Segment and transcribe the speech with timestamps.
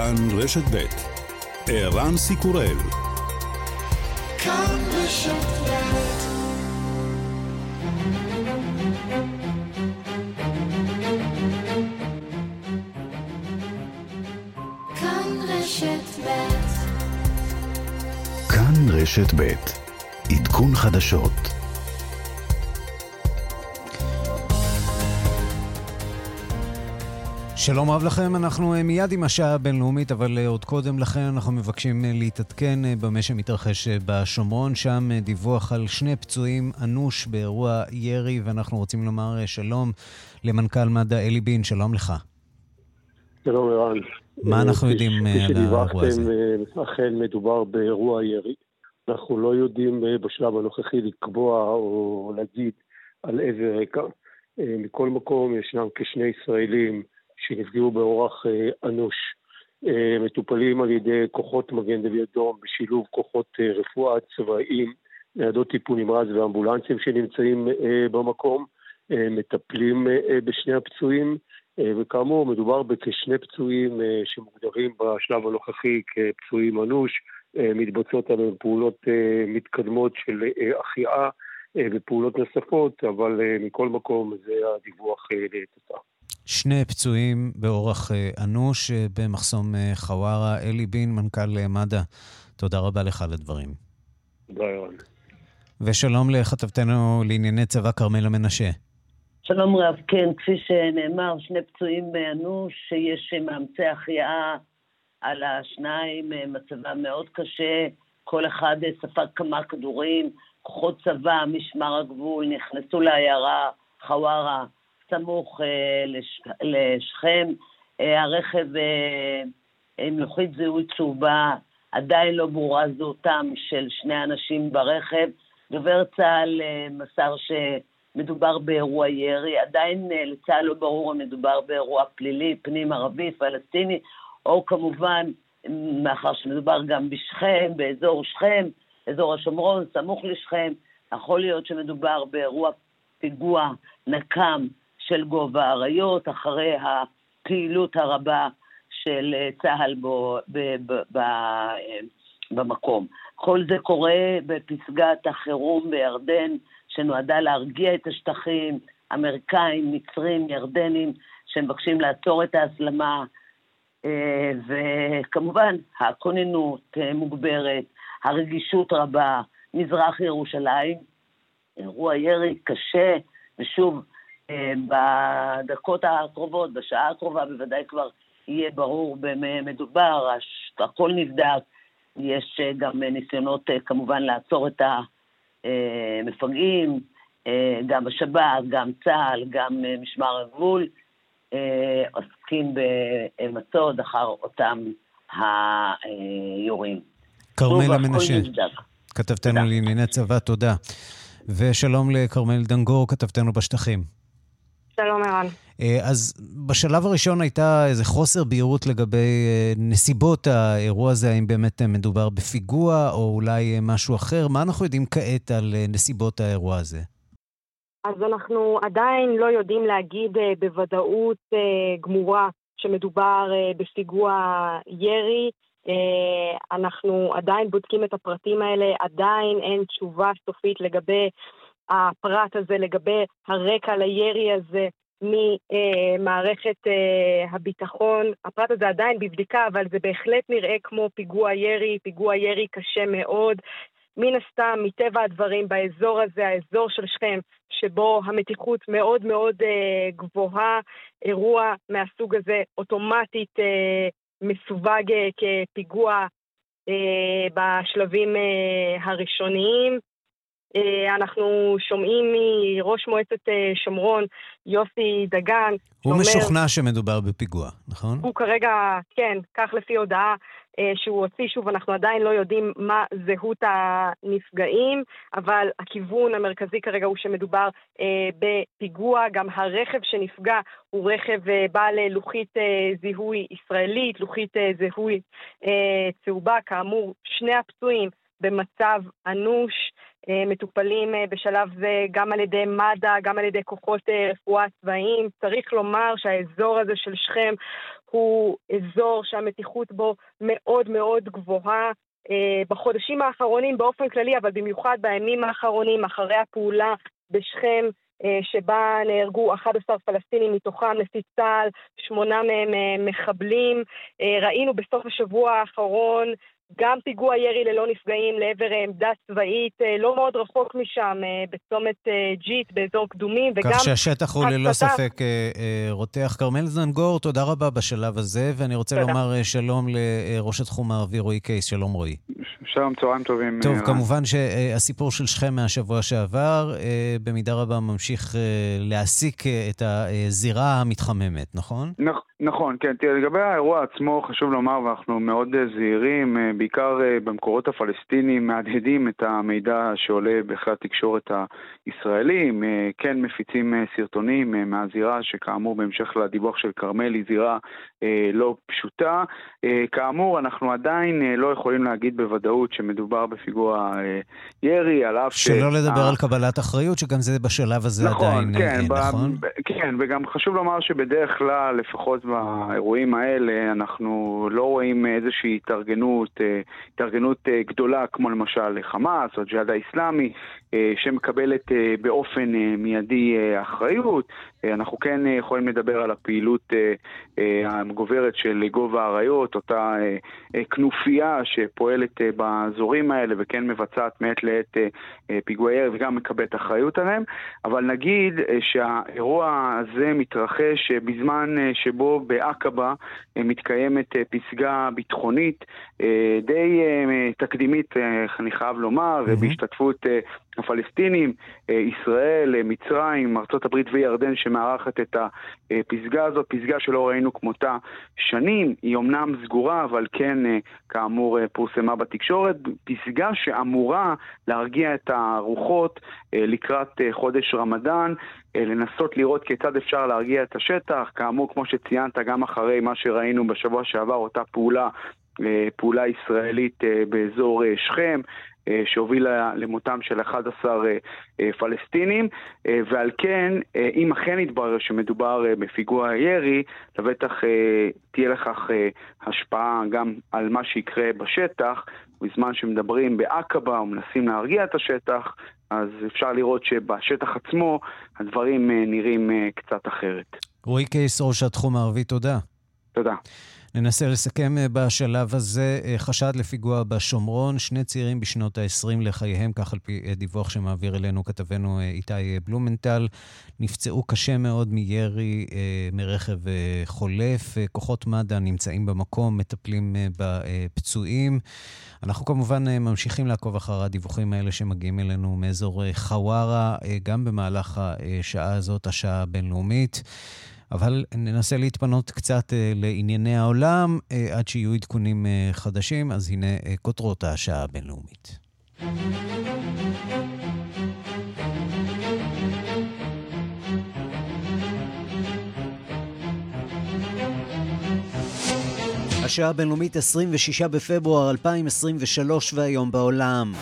[0.00, 0.84] כאן רשת ב'
[1.66, 2.76] ערן סיקורל.
[4.38, 5.46] כאן רשת
[18.48, 19.52] כאן רשת ב'
[20.30, 21.59] עדכון חדשות
[27.72, 31.52] שלום רב לכם, אנחנו אה, מיד עם השעה הבינלאומית, אבל אה, עוד קודם לכן אנחנו
[31.52, 34.74] מבקשים אה, להתעדכן במה שמתרחש בשומרון.
[34.74, 39.92] שם דיווח על שני פצועים אנוש באירוע ירי, ואנחנו רוצים לומר שלום
[40.44, 42.12] למנכ"ל מד"א אלי בין, שלום לך.
[43.44, 43.98] שלום ערן.
[44.42, 46.56] מה אנחנו יודעים על האירוע הזה?
[46.82, 48.54] אכן מדובר באירוע ירי.
[49.08, 52.72] אנחנו לא יודעים בשלב הנוכחי לקבוע או להגיד
[53.22, 54.02] על איזה רקע.
[54.58, 57.02] מכל מקום ישנם כשני ישראלים
[57.46, 59.16] שנפגעו באורח אה, אנוש.
[59.86, 64.92] אה, מטופלים על ידי כוחות מגן דוד אדום בשילוב כוחות אה, רפואה צבאיים,
[65.36, 67.68] ניידות טיפול נמרץ ואמבולנסים שנמצאים
[68.10, 68.64] במקום,
[69.10, 70.06] מטפלים
[70.44, 71.36] בשני הפצועים,
[71.78, 77.20] וכאמור מדובר בכשני פצועים שמוגדרים בשלב הנוכחי כפצועים אנוש,
[77.54, 78.98] מתבצעות עליהם פעולות
[79.46, 80.42] מתקדמות של
[80.80, 81.28] החייאה
[81.92, 86.09] ופעולות נוספות, אבל מכל מקום זה הדיווח לתוצאה.
[86.58, 90.58] שני פצועים באורח אה, אנוש אה, במחסום אה, חווארה.
[90.58, 92.00] אלי בין, מנכ"ל מד"א,
[92.56, 93.68] תודה רבה לך על הדברים.
[94.46, 94.94] תודה, ירון.
[95.80, 98.70] ושלום לכתבתנו לענייני צבא כרמלה מנשה.
[99.42, 104.56] שלום רב, כן, כפי שנאמר, שני פצועים אנוש, שיש מאמצי החייאה
[105.20, 107.86] על השניים, מצבם מאוד קשה,
[108.24, 110.30] כל אחד ספג כמה כדורים,
[110.62, 113.70] כוחות צבא, משמר הגבול, נכנסו לעיירה
[114.06, 114.64] חווארה
[115.10, 116.04] סמוך אה,
[116.62, 117.48] לשכם.
[118.00, 119.42] אה, הרכב אה,
[119.98, 121.54] עם לוחית זיהוי צהובה,
[121.92, 125.28] עדיין לא ברורה זהותם של שני אנשים ברכב.
[125.70, 126.60] דובר צה"ל
[126.90, 134.00] מסר שמדובר באירוע ירי, עדיין לצה"ל לא ברור אם מדובר באירוע פלילי, פנים ערבי, פלסטיני,
[134.46, 135.26] או כמובן,
[136.02, 138.68] מאחר שמדובר גם בשכם, באזור שכם,
[139.06, 140.72] אזור השומרון, סמוך לשכם,
[141.14, 142.70] יכול להיות שמדובר באירוע
[143.18, 143.70] פיגוע
[144.06, 144.66] נקם
[145.10, 148.48] של גובה האריות, אחרי הפעילות הרבה
[148.90, 151.76] של אה, צה"ל בו, ב, ב, ב, אה,
[152.50, 153.06] במקום.
[153.34, 156.50] כל זה קורה בפסגת החירום בירדן,
[156.88, 158.78] שנועדה להרגיע את השטחים,
[159.12, 161.12] אמריקאים, מצרים, ירדנים,
[161.46, 163.24] שמבקשים לעצור את ההסלמה,
[164.04, 167.84] אה, וכמובן, הכוננות מוגברת,
[168.24, 169.42] הרגישות רבה,
[169.74, 170.98] מזרח ירושלים,
[171.76, 173.16] אירוע ירי קשה,
[173.58, 174.02] ושוב,
[174.88, 178.08] בדקות הקרובות, בשעה הקרובה בוודאי כבר
[178.48, 180.28] יהיה ברור במה מדובר,
[180.78, 181.62] הכל נבדק,
[182.16, 184.80] יש גם ניסיונות אה, כמובן לעצור את
[185.64, 187.00] המפגעים,
[187.46, 190.88] אה, גם השב"כ, גם צה"ל, גם אה, משמר הגבול,
[192.12, 194.78] עוסקים במצוד אחר אותם
[195.32, 197.00] היורים.
[197.56, 198.40] כרמלה מנשה,
[199.14, 200.74] כתבתנו לענייני צבא, תודה.
[201.48, 204.19] ושלום לכרמל דנגור, כתבתנו בשטחים.
[205.04, 205.46] שלום, ערן.
[205.80, 206.18] אה, אז
[206.68, 213.10] בשלב הראשון הייתה איזה חוסר בהירות לגבי אה, נסיבות האירוע הזה, האם באמת מדובר בפיגוע
[213.12, 214.48] או אולי משהו אחר.
[214.48, 216.98] מה אנחנו יודעים כעת על אה, נסיבות האירוע הזה?
[218.04, 221.36] אז אנחנו עדיין לא יודעים להגיד בוודאות
[222.00, 224.32] גמורה שמדובר בפיגוע
[224.86, 225.50] ירי.
[226.72, 231.28] אנחנו עדיין בודקים את הפרטים האלה, עדיין אין תשובה סופית לגבי
[231.90, 234.88] הפרט הזה לגבי הרקע לירי הזה
[235.22, 238.26] ממערכת אה, הביטחון.
[238.44, 243.56] הפרט הזה עדיין בבדיקה, אבל זה בהחלט נראה כמו פיגוע ירי, פיגוע ירי קשה מאוד.
[244.16, 247.38] מן הסתם, מטבע הדברים, באזור הזה, האזור של שכם,
[247.70, 250.80] שבו המתיחות מאוד מאוד אה, גבוהה,
[251.24, 254.08] אירוע מהסוג הזה אוטומטית אה,
[254.42, 256.26] מסווג אה, כפיגוע
[256.88, 259.98] אה, בשלבים אה, הראשוניים.
[260.76, 264.24] אה, אנחנו שומעים מראש מועצת אה, שומרון,
[264.66, 265.72] יוסי דגן.
[265.72, 268.18] הוא שאומר, משוכנע שמדובר בפיגוע, נכון?
[268.22, 270.34] הוא כרגע, כן, כך לפי הודעה
[270.78, 275.02] אה, שהוא הוציא, שוב, אנחנו עדיין לא יודעים מה זהות הנפגעים,
[275.34, 277.68] אבל הכיוון המרכזי כרגע הוא שמדובר
[278.38, 279.26] בפיגוע.
[279.32, 281.40] גם הרכב שנפגע הוא רכב
[281.72, 282.54] בעל לוחית
[283.00, 285.20] זיהוי ישראלית, לוחית זיהוי
[286.24, 286.56] צהובה.
[286.66, 289.74] כאמור, שני הפצועים במצב אנוש.
[290.28, 294.64] אה, מטופלים אה, בשלב זה גם על ידי מד"א, גם על ידי כוחות אה, רפואה
[294.80, 295.28] צבאיים.
[295.40, 297.54] צריך לומר שהאזור הזה של שכם
[298.10, 301.92] הוא אזור שהמתיחות בו מאוד מאוד גבוהה.
[302.68, 306.94] בחודשים האחרונים באופן כללי, אבל במיוחד בימים האחרונים, אחרי הפעולה
[307.30, 307.84] בשכם,
[308.42, 311.68] שבה נהרגו 11 פלסטינים, מתוכם לפי צה"ל,
[312.00, 313.82] שמונה מהם מחבלים.
[314.42, 316.28] ראינו בסוף השבוע האחרון
[316.80, 321.16] גם פיגוע ירי ללא נפגעים לעבר עמדה צבאית לא מאוד רחוק משם,
[321.50, 321.96] בצומת
[322.46, 323.72] ג'יט באזור קדומים, וגם...
[323.72, 325.12] כך שהשטח הוא ללא ספק
[325.90, 326.36] רותח.
[326.38, 329.12] כרמל זנגור, תודה רבה בשלב הזה, ואני רוצה תודה.
[329.12, 331.64] לומר שלום לראש התחום הערבי רועי קייס.
[331.64, 332.16] שלום רועי.
[332.64, 333.60] שלום, צהריים טובים.
[333.62, 333.86] טוב, רן.
[333.86, 336.74] כמובן שהסיפור של שכם מהשבוע שעבר,
[337.22, 338.34] במידה רבה ממשיך
[338.80, 341.92] להעסיק את הזירה המתחממת, נכון?
[341.98, 342.29] נכון.
[342.40, 342.96] נכון, כן.
[343.00, 348.46] תראה, לגבי האירוע עצמו חשוב לומר, ואנחנו מאוד אה, זהירים, אה, בעיקר אה, במקורות הפלסטינים
[348.46, 351.30] מהדהדים את המידע שעולה בכלי התקשורת
[351.86, 352.64] הישראלים,
[352.98, 357.58] כן מפיצים סרטונים מהזירה, שכאמור בהמשך לדיווח של כרמל היא זירה
[358.32, 359.24] לא פשוטה.
[359.92, 363.92] כאמור, אנחנו עדיין לא יכולים להגיד בוודאות שמדובר בפיגוע
[364.62, 365.44] ירי, על אף ש...
[365.44, 369.36] שלא לדבר על קבלת אחריות, שגם זה בשלב הזה נכון, עדיין, כן, נכון?
[369.64, 376.60] כן, וגם חשוב לומר שבדרך כלל, לפחות באירועים האלה אנחנו לא רואים איזושהי התארגנות, אה,
[376.94, 380.32] התארגנות אה, גדולה כמו למשל חמאס או ג'יהאד האיסלאמי,
[380.74, 384.28] אה, שמקבלת באופן מיידי אחריות.
[384.64, 386.72] אנחנו כן יכולים לדבר על הפעילות
[387.66, 389.96] הגוברת של גובה האריות, אותה
[390.70, 394.76] כנופיה שפועלת באזורים האלה וכן מבצעת מעת לעת
[395.44, 397.22] פיגועי ירי וגם מקבלת אחריות עליהם,
[397.64, 402.94] אבל נגיד שהאירוע הזה מתרחש בזמן שבו בעקבה
[403.36, 405.64] אה, מתקיימת אה, פסגה ביטחונית
[406.00, 406.80] אה, די
[407.38, 407.94] תקדימית,
[408.40, 409.40] אני חייב לומר, mm-hmm.
[410.60, 411.32] הפלסטינים,
[411.68, 415.16] ישראל, מצרים, ארה"ב וירדן שמארחת את
[415.70, 417.76] הפסגה הזאת, פסגה שלא ראינו כמותה
[418.16, 420.38] שנים, היא אומנם סגורה, אבל כן,
[420.88, 424.14] כאמור, פורסמה בתקשורת, פסגה שאמורה
[424.48, 426.00] להרגיע את הרוחות
[426.32, 428.14] לקראת חודש רמדאן,
[428.54, 433.84] לנסות לראות כיצד אפשר להרגיע את השטח, כאמור, כמו שציינת, גם אחרי מה שראינו בשבוע
[433.84, 434.88] שעבר, אותה פעולה,
[435.46, 438.20] אה, פעולה ישראלית אה, באזור אה, שכם,
[438.84, 440.52] שהובילה למותם של 11
[441.58, 442.28] פלסטינים,
[442.64, 443.52] ועל כן,
[443.94, 446.62] אם אכן יתברר שמדובר בפיגוע ירי,
[446.98, 447.32] לבטח
[448.10, 448.70] תהיה לכך
[449.22, 451.84] השפעה גם על מה שיקרה בשטח,
[452.20, 455.34] בזמן שמדברים בעקבה ומנסים להרגיע את השטח,
[455.70, 457.80] אז אפשר לראות שבשטח עצמו
[458.20, 460.36] הדברים נראים קצת אחרת.
[460.66, 462.38] רועי קייס, ראש התחום הערבי, תודה.
[462.92, 463.14] תודה.
[463.74, 465.80] ננסה לסכם אה, בשלב הזה.
[465.84, 470.96] אה, חשד לפיגוע בשומרון, שני צעירים בשנות ה-20 לחייהם, כך על פי אה, דיווח שמעביר
[470.96, 473.08] אלינו כתבנו איתי בלומנטל,
[473.60, 475.46] נפצעו קשה מאוד מירי
[475.92, 476.38] מרכב
[476.84, 477.56] חולף.
[477.72, 481.40] כוחות מד"א נמצאים במקום, מטפלים בפצועים.
[482.02, 487.80] אנחנו כמובן ממשיכים לעקוב אחר הדיווחים האלה שמגיעים אלינו מאזור חווארה, גם במהלך
[488.20, 490.02] השעה הזאת, השעה הבינלאומית.
[490.72, 496.46] אבל ננסה להתפנות קצת אה, לענייני העולם אה, עד שיהיו עדכונים אה, חדשים, אז הנה
[496.82, 498.38] כותרות השעה הבינלאומית.
[509.30, 513.52] השעה הבינלאומית 26 בפברואר 2023 והיום בעולם.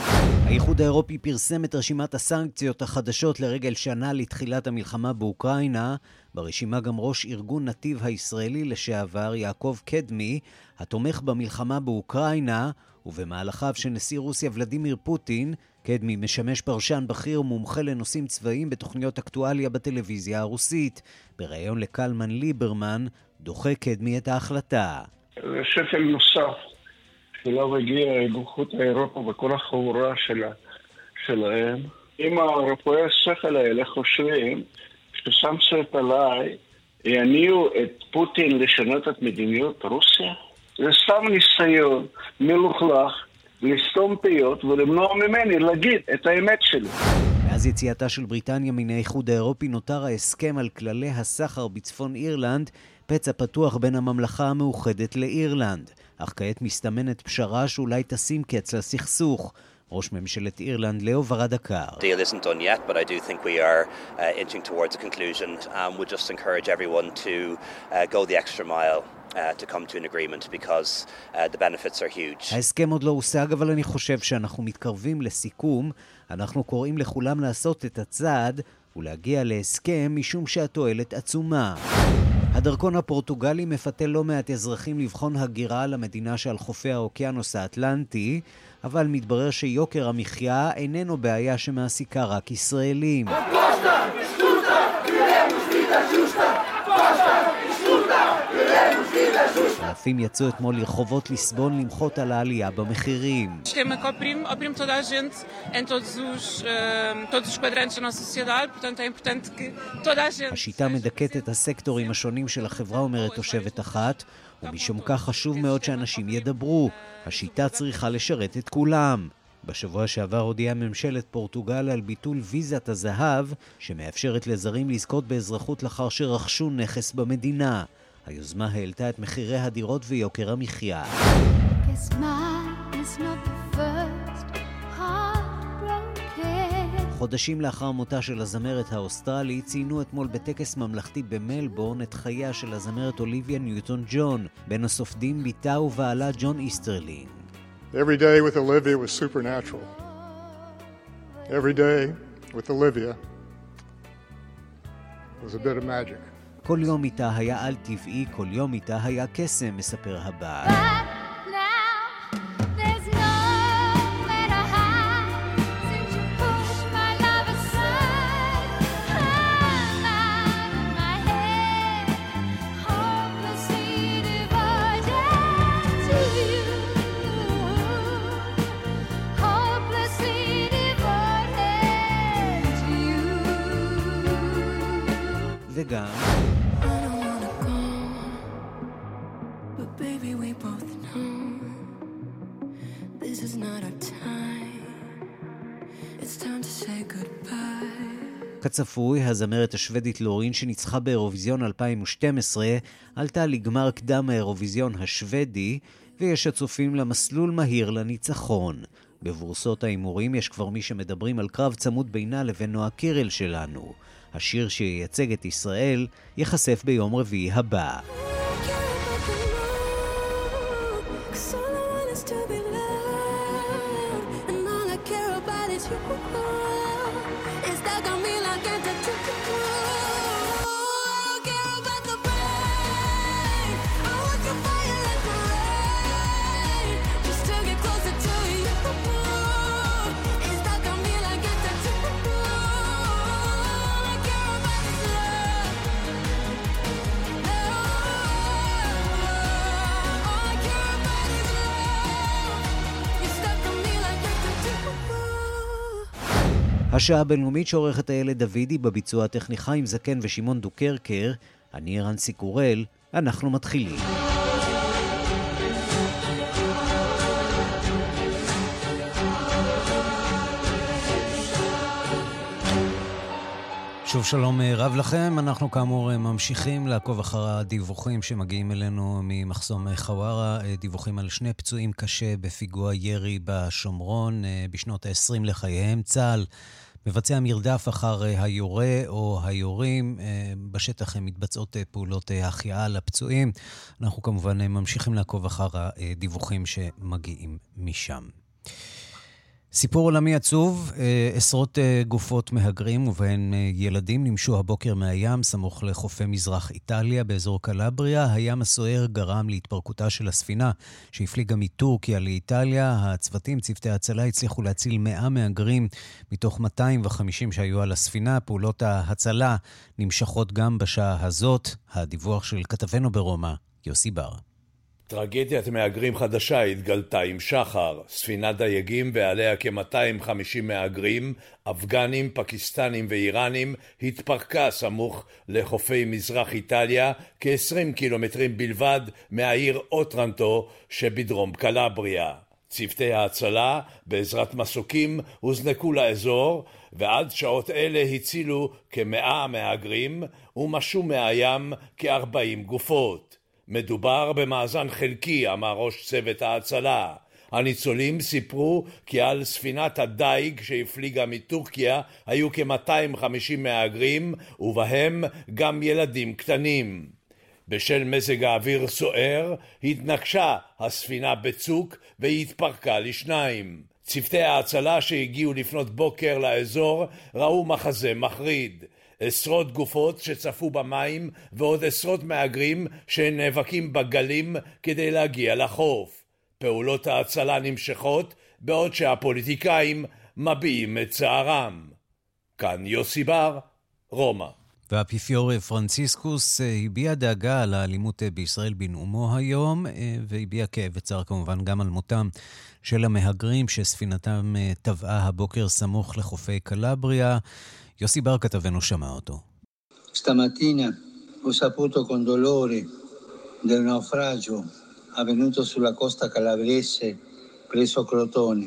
[0.45, 5.97] האיחוד האירופי פרסם את רשימת הסנקציות החדשות לרגל שנה לתחילת המלחמה באוקראינה.
[6.35, 10.41] ברשימה גם ראש ארגון נתיב הישראלי לשעבר יעקב קדמי,
[10.79, 12.71] התומך במלחמה באוקראינה,
[13.07, 19.69] ובמהלכיו של נשיא רוסיה ולדימיר פוטין, קדמי משמש פרשן בכיר ומומחה לנושאים צבאיים בתוכניות אקטואליה
[19.69, 21.03] בטלוויזיה הרוסית.
[21.39, 23.07] בריאיון לקלמן ליברמן,
[23.41, 25.18] דוחה קדמי את ההחלטה.
[25.43, 26.57] זה שפל נוסף
[27.43, 30.51] שאליו הגיע האיגוד האירופה וכל החבורה שלה,
[31.27, 31.81] שלהם.
[32.21, 34.63] אם הרפואי השכל האלה חושבים
[35.13, 36.57] שסנקציות עליי
[37.05, 40.33] יניעו את פוטין לשנות את מדיניות רוסיה,
[40.79, 42.07] זה סתם ניסיון
[42.41, 43.13] מלוכלך
[43.63, 46.89] לסתום פיות ולמנוע ממני להגיד את האמת שלי.
[47.59, 52.71] מאז יציאתה של בריטניה מן האיחוד האירופי נותר ההסכם על כללי הסחר בצפון אירלנד
[53.11, 59.53] פצע פתוח בין הממלכה המאוחדת לאירלנד, אך כעת מסתמנת פשרה שאולי תשים קץ לסכסוך.
[59.93, 61.87] ראש ממשלת אירלנד לאו ורדקר.
[61.89, 65.49] Deal isn't done yet, but I do think we are uh, inching towards a conclusion
[65.75, 69.03] and would just encourage everyone to uh, go the extra mile.
[69.29, 70.91] Uh, to come to an agreement because
[71.53, 72.55] the benefits are huge.
[72.55, 75.91] ההסכם עוד לא הושג, אבל אני חושב שאנחנו מתקרבים לסיכום.
[76.31, 78.61] אנחנו קוראים לכולם לעשות את הצעד
[78.97, 81.75] ולהגיע להסכם משום שהתועלת עצומה.
[82.59, 88.41] הדרכון הפורטוגלי מפתה לא מעט אזרחים לבחון הגירה למדינה שעל חופי האוקיינוס האטלנטי,
[88.85, 93.27] אבל מתברר שיוקר המחיה איננו בעיה שמעסיקה רק ישראלים.
[99.83, 103.61] אלפים יצאו אתמול לרחובות ליסבון למחות על העלייה במחירים.
[110.53, 114.25] השיטה מדכאת את הסקטורים השונים של החברה, אומרת תושבת אחת,
[114.63, 116.91] ומשום כך חשוב מאוד שאנשים ידברו.
[117.27, 119.29] השיטה צריכה לשרת את כולם.
[119.65, 123.47] בשבוע שעבר הודיעה ממשלת פורטוגל על ביטול ויזת הזהב,
[123.79, 127.85] שמאפשרת לזרים לזכות באזרחות לאחר שרכשו נכס במדינה.
[128.29, 131.05] היוזמה העלתה את מחירי הדירות ויוקר המחיה.
[137.19, 143.21] חודשים לאחר מותה של הזמרת האוסטרלית ציינו אתמול בטקס ממלכתי במלבורן את חייה של הזמרת
[143.21, 147.29] אוליביה ניוטון ג'ון, בין הסופדים בתה ובעלה ג'ון איסטרלינג.
[147.95, 149.85] Every day with Olivia was supernatural.
[151.49, 152.13] Every day
[152.55, 153.17] with Olivia
[155.43, 156.28] was a bit of magic.
[156.69, 160.69] כל יום איתה היה על-טבעי, כל יום איתה היה קסם, מספר הבעל.
[185.75, 186.38] וגם...
[198.79, 202.79] כצפוי, הזמרת השוודית לורין שניצחה באירוויזיון 2012
[203.17, 205.79] עלתה לגמר קדם האירוויזיון השוודי,
[206.21, 208.83] ויש הצופים למסלול מהיר לניצחון.
[209.23, 213.93] בבורסות ההימורים יש כבר מי שמדברים על קרב צמוד בינה לבין נועה קירל שלנו.
[214.35, 216.07] השיר שייצג את ישראל
[216.37, 218.01] ייחשף ביום רביעי הבא.
[256.93, 261.33] השעה הבינלאומית שעורכת איילת דוידי בביצוע הטכני חיים זקן ושמעון דוקרקר,
[261.75, 264.28] אני רנסי קורל, אנחנו מתחילים.
[274.13, 279.89] שוב שלום אה, רב לכם, אנחנו כאמור אה, ממשיכים לעקוב אחר הדיווחים שמגיעים אלינו ממחסום
[279.89, 286.03] אה, חווארה, דיווחים על שני פצועים קשה בפיגוע ירי בשומרון בשנות ה-20 לחייהם.
[286.03, 286.47] צה"ל
[287.07, 290.19] מבצע מרדף אחר היורה או היורים.
[290.71, 293.53] בשטח מתבצעות אה, פעולות החייאה לפצועים.
[294.01, 298.29] אנחנו כמובן ממשיכים לעקוב אחר הדיווחים שמגיעים משם.
[299.73, 305.83] סיפור עולמי עצוב, אה, עשרות אה, גופות מהגרים ובהן אה, ילדים נמשו הבוקר מהים סמוך
[305.83, 308.33] לחופי מזרח איטליה באזור קלבריה.
[308.33, 310.71] הים הסוער גרם להתפרקותה של הספינה
[311.13, 312.99] שהפליגה מטורקיה לאיטליה.
[313.03, 315.89] הצוותים, צוותי ההצלה, הצליחו להציל 100 מהגרים
[316.33, 318.41] מתוך 250 שהיו על הספינה.
[318.41, 319.57] פעולות ההצלה
[319.99, 321.69] נמשכות גם בשעה הזאת.
[321.93, 323.53] הדיווח של כתבנו ברומא,
[323.87, 324.48] יוסי בר.
[325.09, 331.35] טרגדיית מהגרים חדשה התגלתה עם שחר, ספינת דייגים ועליה כ-250 מהגרים,
[331.71, 339.01] אפגנים, פקיסטנים ואיראנים, התפרקה סמוך לחופי מזרח איטליה, כ-20 קילומטרים בלבד
[339.31, 342.35] מהעיר אוטרנטו שבדרום קלבריה.
[342.69, 350.23] צוותי ההצלה, בעזרת מסוקים, הוזנקו לאזור, ועד שעות אלה הצילו כמאה מהגרים,
[350.57, 353.38] ומשו מהים כארבעים גופות.
[353.69, 357.15] מדובר במאזן חלקי, אמר ראש צוות ההצלה.
[357.53, 367.07] הניצולים סיפרו כי על ספינת הדייג שהפליגה מטורקיה היו כ-250 מהגרים, ובהם גם ילדים קטנים.
[367.69, 373.83] בשל מזג האוויר סוער, התנגשה הספינה בצוק והתפרקה לשניים.
[374.03, 378.85] צוותי ההצלה שהגיעו לפנות בוקר לאזור ראו מחזה מחריד.
[379.21, 386.25] עשרות גופות שצפו במים ועוד עשרות מהגרים שנאבקים בגלים כדי להגיע לחוף.
[386.59, 390.05] פעולות ההצלה נמשכות בעוד שהפוליטיקאים
[390.37, 391.89] מביעים את צערם.
[392.59, 393.59] כאן יוסי בר,
[394.11, 394.49] רומא.
[394.91, 401.25] והאפיפיור פרנציסקוס אה, הביע דאגה על האלימות אה, בישראל בנאומו היום, אה, והביע כאב וצער
[401.25, 402.29] כמובן גם על מותם
[402.83, 407.39] של המהגרים שספינתם טבעה הבוקר סמוך לחופי קלבריה.
[408.01, 409.39] יוסי בר כתבנו שמע אותו.
[410.15, 410.89] Stamattina
[411.43, 412.81] ho saputo con dolore
[413.69, 414.57] del naufragio
[415.21, 417.07] avvenuto sulla costa calabrese
[417.71, 418.67] presso Crotone.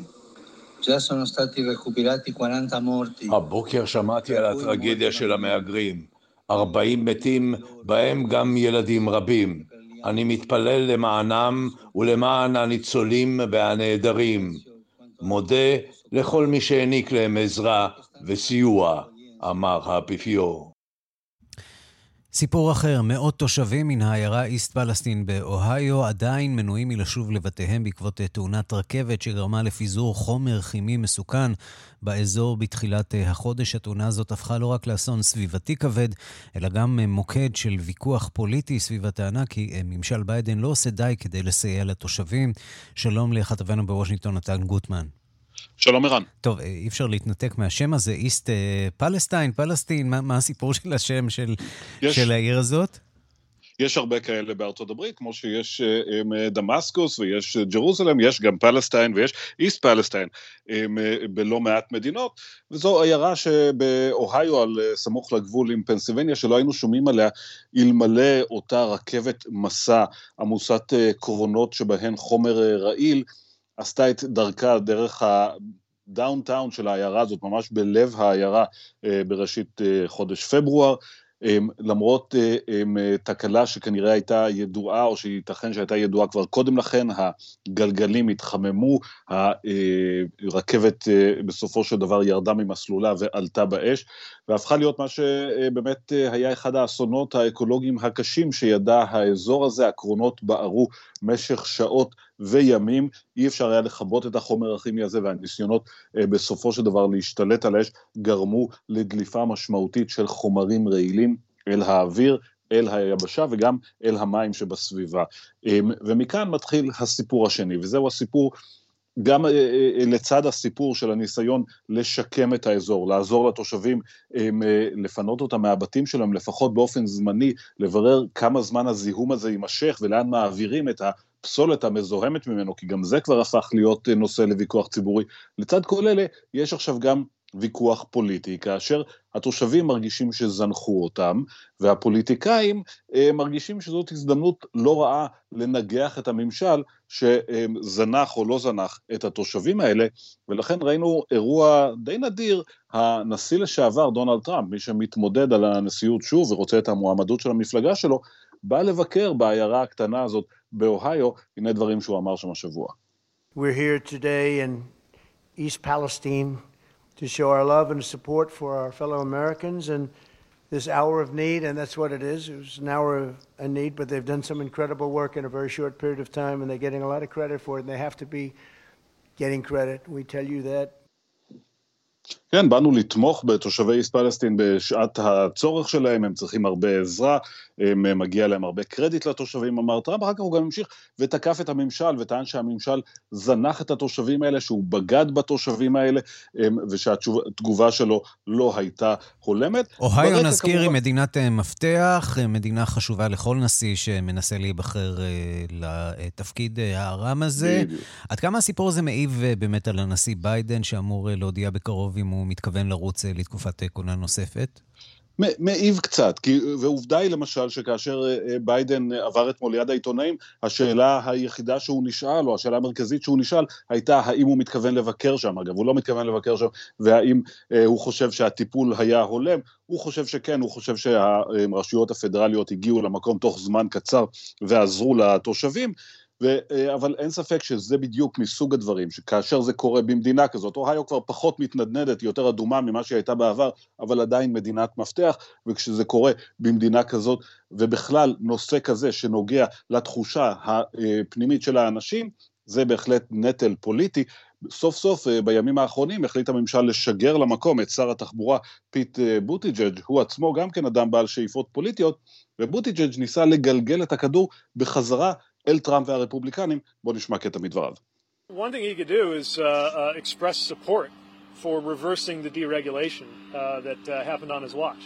[0.84, 3.28] Già sono stati recuperati 40 morti.
[3.32, 6.06] הבוקר שמעתי על הטרגדיה של המהגרים.
[6.50, 9.62] 40 מתים, בהם גם ילדים רבים.
[10.04, 14.52] אני מתפלל למענם ולמען הניצולים והנעדרים.
[15.20, 15.76] מודה
[16.12, 17.88] לכל מי שהעניק להם עזרה
[18.26, 19.02] וסיוע,
[19.44, 20.72] אמר האפיפיור.
[22.34, 28.72] סיפור אחר, מאות תושבים מן העיירה איסט פלסטין באוהיו עדיין מנועים מלשוב לבתיהם בעקבות תאונת
[28.72, 31.52] רכבת שגרמה לפיזור חומר כימי מסוכן
[32.02, 33.74] באזור בתחילת החודש.
[33.74, 36.08] התאונה הזאת הפכה לא רק לאסון סביבתי כבד,
[36.56, 41.42] אלא גם מוקד של ויכוח פוליטי סביב הטענה כי ממשל ביידן לא עושה די כדי
[41.42, 42.52] לסייע לתושבים.
[42.94, 45.06] שלום לכתבנו בוושינגטון, נתן גוטמן.
[45.76, 46.22] שלום ערן.
[46.40, 48.50] טוב, אה, אי אפשר להתנתק מהשם הזה, איסט
[48.96, 51.54] פלסטיין, פלסטין, מה, מה הסיפור של השם של,
[52.02, 52.98] יש, של העיר הזאת?
[53.78, 59.32] יש הרבה כאלה בארצות הברית, כמו שיש אה, דמאסקוס ויש ג'רוזלם, יש גם פלסטיין ויש
[59.58, 60.28] איסט פלסטיין
[61.30, 62.40] בלא מעט מדינות,
[62.70, 67.28] וזו עיירה שבאוהיו, על סמוך לגבול עם פנסילבניה, שלא היינו שומעים עליה
[67.78, 70.04] אלמלא אותה רכבת מסע
[70.40, 73.24] עמוסת אה, קרונות שבהן חומר רעיל,
[73.82, 78.64] עשתה את דרכה דרך הדאונטאון של העיירה הזאת, ממש בלב העיירה
[79.04, 80.94] אה, בראשית אה, חודש פברואר.
[81.78, 89.00] למרות אה, תקלה שכנראה הייתה ידועה, או שייתכן שהייתה ידועה כבר קודם לכן, הגלגלים התחממו,
[89.28, 91.08] הרכבת
[91.46, 94.04] בסופו של דבר ירדה ממסלולה ועלתה באש,
[94.48, 100.88] והפכה להיות מה שבאמת היה אחד האסונות האקולוגיים הקשים שידע האזור הזה, הקרונות בערו
[101.22, 102.14] משך שעות
[102.46, 107.64] וימים, אי אפשר היה לכבות את החומר הכימי הזה, והניסיונות אה, בסופו של דבר להשתלט
[107.64, 111.36] על האש גרמו לדליפה משמעותית של חומרים רעילים
[111.68, 112.38] אל האוויר,
[112.72, 115.24] אל היבשה וגם אל המים שבסביבה.
[115.66, 118.52] אמ, ומכאן מתחיל הסיפור השני, וזהו הסיפור
[119.22, 124.00] גם אה, אה, לצד הסיפור של הניסיון לשקם את האזור, לעזור לתושבים,
[124.36, 124.62] אמ,
[125.04, 130.88] לפנות אותם מהבתים שלהם, לפחות באופן זמני, לברר כמה זמן הזיהום הזה יימשך ולאן מעבירים
[130.88, 135.24] את הפסולת המזוהמת ממנו, כי גם זה כבר הפך להיות אה, נושא לוויכוח ציבורי.
[135.58, 139.02] לצד כל אלה, יש עכשיו גם ויכוח פוליטי, כאשר
[139.34, 141.42] התושבים מרגישים שזנחו אותם,
[141.80, 142.82] והפוליטיקאים
[143.14, 149.80] אה, מרגישים שזאת הזדמנות לא רעה לנגח את הממשל שזנח או לא זנח את התושבים
[149.80, 150.06] האלה,
[150.48, 152.62] ולכן ראינו אירוע די נדיר,
[152.92, 158.20] הנשיא לשעבר דונלד טראמפ, מי שמתמודד על הנשיאות שוב ורוצה את המועמדות של המפלגה שלו,
[158.62, 162.86] בא לבקר בעיירה הקטנה הזאת באוהיו, הנה דברים שהוא אמר שם השבוע.
[163.56, 164.72] We're here today in
[165.58, 166.71] East Palestine
[167.16, 170.08] to show our love and support for our fellow Americans and
[170.70, 172.48] this hour of need, and that's what it is.
[172.48, 175.48] It was an hour of a need, but they've done some incredible work in a
[175.48, 177.88] very short period of time, and they're getting a lot of credit for it, and
[177.90, 178.54] they have to be
[179.36, 180.08] getting credit.
[180.08, 180.96] We tell you that
[182.54, 187.38] כן, באנו לתמוך בתושבי איסט פלסטין בשעת הצורך שלהם, הם צריכים הרבה עזרה,
[187.78, 190.86] הם, מגיע להם הרבה קרדיט לתושבים, אמר טראמפ, אחר כך הוא גם המשיך
[191.18, 196.20] ותקף את הממשל וטען שהממשל זנח את התושבים האלה, שהוא בגד בתושבים האלה,
[196.90, 199.86] ושהתגובה שלו לא הייתה הולמת.
[200.00, 206.78] אוהיו, נזכיר, היא מדינת אה, מפתח, אה, מדינה חשובה לכל נשיא שמנסה להיבחר אה, לתפקיד
[206.94, 207.82] הרם הזה.
[207.84, 208.00] בדיוק.
[208.28, 212.88] עד כמה הסיפור הזה מעיב באמת על הנשיא ביידן, שאמור להודיע בקרוב אם הוא מתכוון
[212.88, 214.80] לרוץ לתקופת כהונה נוספת?
[215.38, 221.80] מעיב קצת, כי, ועובדה היא למשל שכאשר אה, ביידן עבר אתמול ליד העיתונאים, השאלה היחידה
[221.80, 225.86] שהוא נשאל, או השאלה המרכזית שהוא נשאל, הייתה האם הוא מתכוון לבקר שם, אגב, הוא
[225.86, 226.66] לא מתכוון לבקר שם,
[227.00, 227.40] והאם
[227.72, 233.38] אה, הוא חושב שהטיפול היה הולם, הוא חושב שכן, הוא חושב שהרשויות הפדרליות הגיעו למקום
[233.38, 234.24] תוך זמן קצר
[234.62, 235.92] ועזרו לתושבים,
[236.42, 241.06] ו, אה, אבל אין ספק שזה בדיוק מסוג הדברים, שכאשר זה קורה במדינה כזאת, אוהיו
[241.06, 246.04] כבר פחות מתנדנדת, היא יותר אדומה ממה שהיא הייתה בעבר, אבל עדיין מדינת מפתח, וכשזה
[246.04, 247.38] קורה במדינה כזאת,
[247.70, 252.30] ובכלל נושא כזה שנוגע לתחושה הפנימית של האנשים,
[252.66, 254.24] זה בהחלט נטל פוליטי,
[254.70, 258.58] סוף סוף בימים האחרונים החליט הממשל לשגר למקום את שר התחבורה
[258.90, 262.18] פיט בוטיג'ג', הוא עצמו גם כן אדם בעל שאיפות פוליטיות,
[262.58, 265.32] ובוטיג'ג' ניסה לגלגל את הכדור בחזרה
[265.68, 266.78] אל טראמפ והרפובליקנים.
[267.04, 267.92] בואו נשמע קטע מדבריו.
[268.52, 271.10] One thing he could do is uh, uh, express support
[271.62, 275.02] for reversing the deregulation uh, that uh, happened on his watch.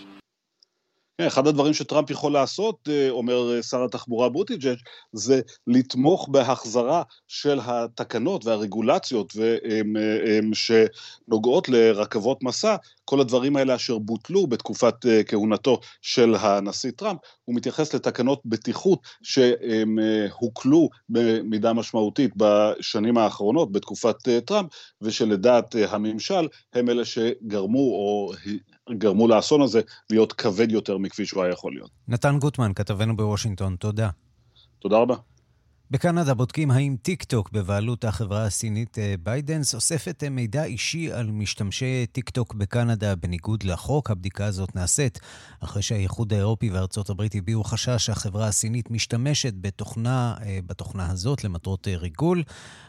[1.19, 4.77] כן, אחד הדברים שטראמפ יכול לעשות, אה, אומר אה, שר התחבורה בוטיג'ג',
[5.13, 9.81] זה לתמוך בהחזרה של התקנות והרגולציות אה,
[10.53, 14.95] שנוגעות לרכבות מסע, כל הדברים האלה אשר בוטלו בתקופת
[15.27, 24.71] כהונתו של הנשיא טראמפ, הוא מתייחס לתקנות בטיחות שהוקלו במידה משמעותית בשנים האחרונות, בתקופת טראמפ,
[25.03, 28.33] ושלדעת הממשל הם אלה שגרמו או
[28.91, 31.91] גרמו לאסון הזה להיות כבד יותר מכפי שהוא היה יכול להיות.
[32.09, 34.11] נתן גוטמן, כתבנו בוושינגטון, תודה.
[34.79, 35.15] תודה רבה.
[35.91, 41.31] בקנדה בודקים האם טיק טוק בבעלות החברה הסינית אה, ByteDance אוספת אה, מידע אישי על
[41.31, 44.11] משתמשי טיק טוק בקנדה בניגוד לחוק.
[44.11, 45.21] הבדיקה הזאת נעשית
[45.61, 51.89] אחרי שהאיחוד האירופי וארצות הברית הביעו חשש שהחברה הסינית משתמשת בתוכנה, אה, בתוכנה הזאת למטרות
[51.89, 52.43] ריגול,